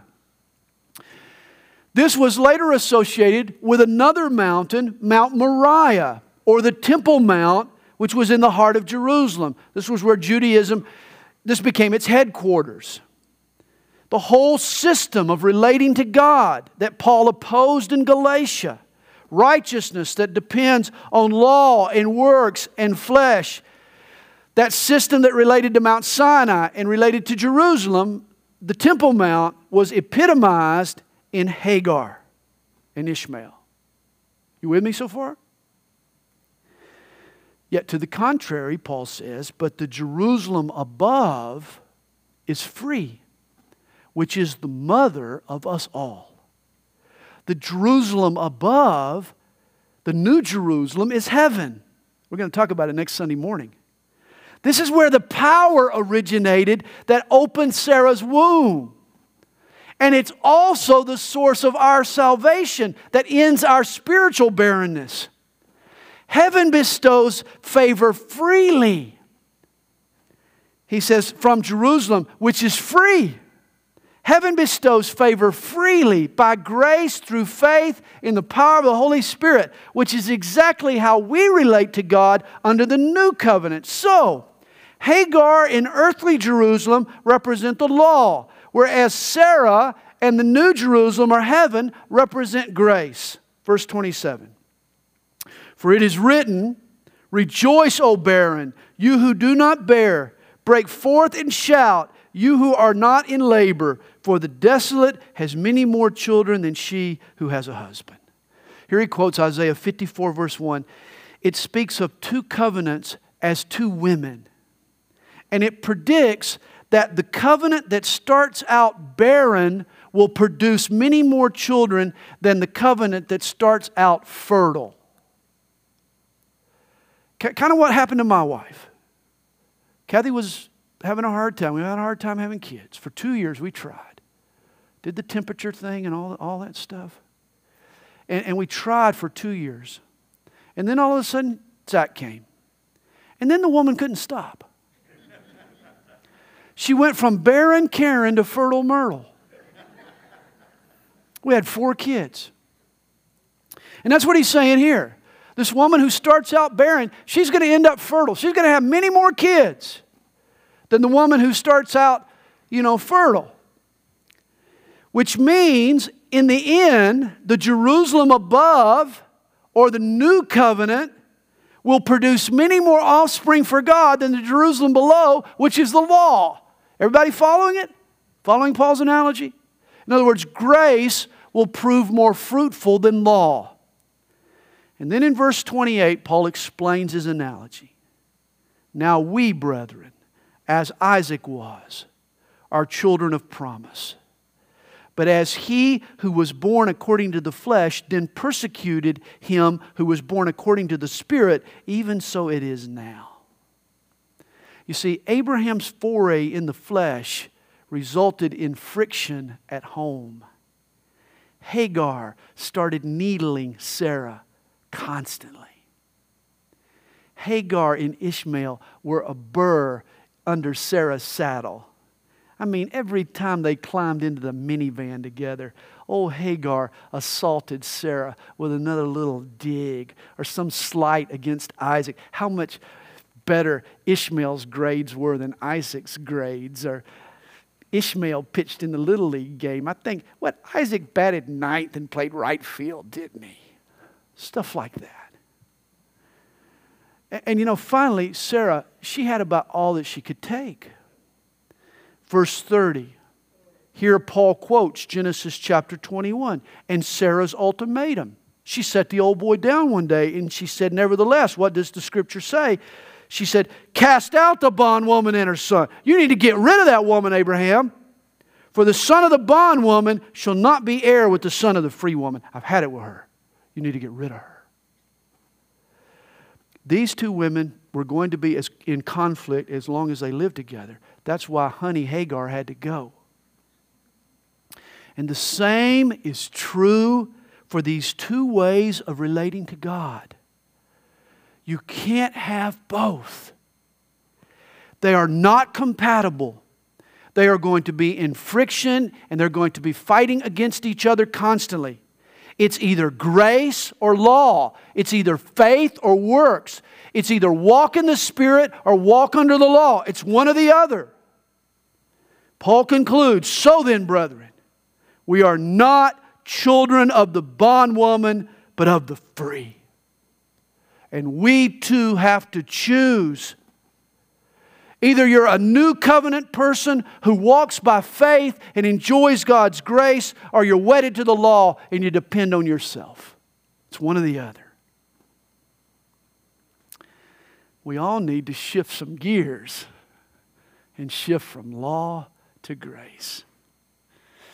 [1.96, 8.30] This was later associated with another mountain, Mount Moriah, or the Temple Mount, which was
[8.30, 9.56] in the heart of Jerusalem.
[9.74, 10.86] This was where Judaism,
[11.44, 13.02] this became its headquarters.
[14.10, 18.80] The whole system of relating to God that Paul opposed in Galatia,
[19.30, 23.62] righteousness that depends on law and works and flesh,
[24.56, 28.26] that system that related to Mount Sinai and related to Jerusalem,
[28.62, 31.02] the Temple Mount, was epitomized
[31.32, 32.22] in Hagar
[32.96, 33.54] and Ishmael.
[34.62, 35.38] You with me so far?
[37.70, 41.82] Yet to the contrary, Paul says, but the Jerusalem above
[42.48, 43.22] is free,
[44.18, 46.44] which is the mother of us all.
[47.46, 49.36] The Jerusalem above,
[50.06, 51.84] the new Jerusalem, is heaven.
[52.32, 53.76] We're going to talk about it next Sunday morning.
[54.64, 58.96] This is where the power originated that opened Sarah's womb.
[60.00, 65.28] And it's also the source of our salvation that ends our spiritual barrenness.
[66.26, 69.20] Heaven bestows favor freely.
[70.88, 73.38] He says, from Jerusalem, which is free.
[74.28, 79.72] Heaven bestows favor freely by grace through faith in the power of the Holy Spirit,
[79.94, 83.86] which is exactly how we relate to God under the new covenant.
[83.86, 84.44] So,
[85.00, 91.94] Hagar in earthly Jerusalem represent the law, whereas Sarah and the new Jerusalem or heaven
[92.10, 93.38] represent grace.
[93.64, 94.54] Verse 27.
[95.78, 96.76] For it is written,
[97.32, 100.34] Rejoice, O barren, you who do not bear.
[100.66, 105.86] Break forth and shout, you who are not in labor, for the desolate has many
[105.86, 108.20] more children than she who has a husband.
[108.90, 110.84] Here he quotes Isaiah 54, verse 1.
[111.42, 114.50] It speaks of two covenants as two women.
[115.50, 116.60] And it predicts
[116.90, 123.30] that the covenant that starts out barren will produce many more children than the covenant
[123.30, 124.98] that starts out fertile
[127.40, 128.90] kind of what happened to my wife.
[130.08, 130.68] Kathy was
[131.02, 131.76] having a hard time.
[131.76, 132.98] We had a hard time having kids.
[132.98, 134.07] For two years, we tried.
[135.02, 137.22] Did the temperature thing and all, all that stuff.
[138.28, 140.00] And, and we tried for two years.
[140.76, 142.46] And then all of a sudden, Zach came.
[143.40, 144.64] And then the woman couldn't stop.
[146.76, 149.26] She went from barren Karen to fertile Myrtle.
[151.44, 152.52] We had four kids.
[154.04, 155.18] And that's what he's saying here.
[155.56, 158.36] This woman who starts out barren, she's going to end up fertile.
[158.36, 160.04] She's going to have many more kids
[160.90, 162.30] than the woman who starts out,
[162.70, 163.52] you know, fertile.
[165.18, 169.24] Which means, in the end, the Jerusalem above
[169.74, 171.12] or the new covenant
[171.82, 176.62] will produce many more offspring for God than the Jerusalem below, which is the law.
[177.00, 177.90] Everybody following it?
[178.44, 179.56] Following Paul's analogy?
[180.06, 183.76] In other words, grace will prove more fruitful than law.
[185.00, 187.96] And then in verse 28, Paul explains his analogy.
[188.94, 190.12] Now we, brethren,
[190.68, 192.06] as Isaac was,
[192.72, 194.14] are children of promise.
[195.18, 200.22] But as he who was born according to the flesh then persecuted him who was
[200.22, 203.40] born according to the Spirit, even so it is now.
[204.86, 207.50] You see, Abraham's foray in the flesh
[207.90, 210.46] resulted in friction at home.
[211.62, 214.44] Hagar started needling Sarah
[214.92, 215.62] constantly.
[217.38, 220.04] Hagar and Ishmael were a burr
[220.46, 221.88] under Sarah's saddle.
[222.60, 225.74] I mean, every time they climbed into the minivan together,
[226.08, 232.18] old Hagar assaulted Sarah with another little dig or some slight against Isaac.
[232.32, 232.80] How much
[233.46, 237.04] better Ishmael's grades were than Isaac's grades, or
[237.92, 239.88] Ishmael pitched in the Little League game.
[239.88, 243.58] I think, what, Isaac batted ninth and played right field, didn't he?
[244.36, 245.34] Stuff like that.
[247.32, 250.92] And, and, you know, finally, Sarah, she had about all that she could take.
[252.28, 253.16] Verse 30.
[253.94, 258.38] Here Paul quotes Genesis chapter 21 and Sarah's ultimatum.
[258.64, 262.02] She set the old boy down one day and she said, Nevertheless, what does the
[262.02, 262.80] scripture say?
[263.28, 265.88] She said, Cast out the bondwoman and her son.
[266.04, 267.92] You need to get rid of that woman, Abraham.
[268.72, 271.90] For the son of the bondwoman shall not be heir with the son of the
[271.90, 272.44] free woman.
[272.54, 273.28] I've had it with her.
[273.74, 274.66] You need to get rid of her.
[276.86, 280.56] These two women were going to be as, in conflict as long as they lived
[280.56, 281.00] together.
[281.24, 283.12] That's why honey Hagar had to go.
[285.18, 287.34] And the same is true
[287.66, 290.36] for these two ways of relating to God.
[291.66, 293.52] You can't have both.
[295.02, 296.62] They are not compatible.
[297.34, 301.08] They are going to be in friction and they're going to be fighting against each
[301.08, 302.00] other constantly.
[302.60, 304.76] It's either grace or law.
[304.94, 306.84] It's either faith or works.
[307.14, 310.04] It's either walk in the Spirit or walk under the law.
[310.08, 311.10] It's one or the other.
[312.60, 314.50] Paul concludes So then, brethren,
[315.26, 319.78] we are not children of the bondwoman, but of the free.
[321.12, 323.56] And we too have to choose
[325.02, 330.64] Either you're a new covenant person who walks by faith and enjoys God's grace, or
[330.64, 333.38] you're wedded to the law and you depend on yourself.
[333.90, 334.67] It's one or the other.
[337.88, 339.86] We all need to shift some gears
[340.98, 342.28] and shift from law
[342.64, 343.46] to grace.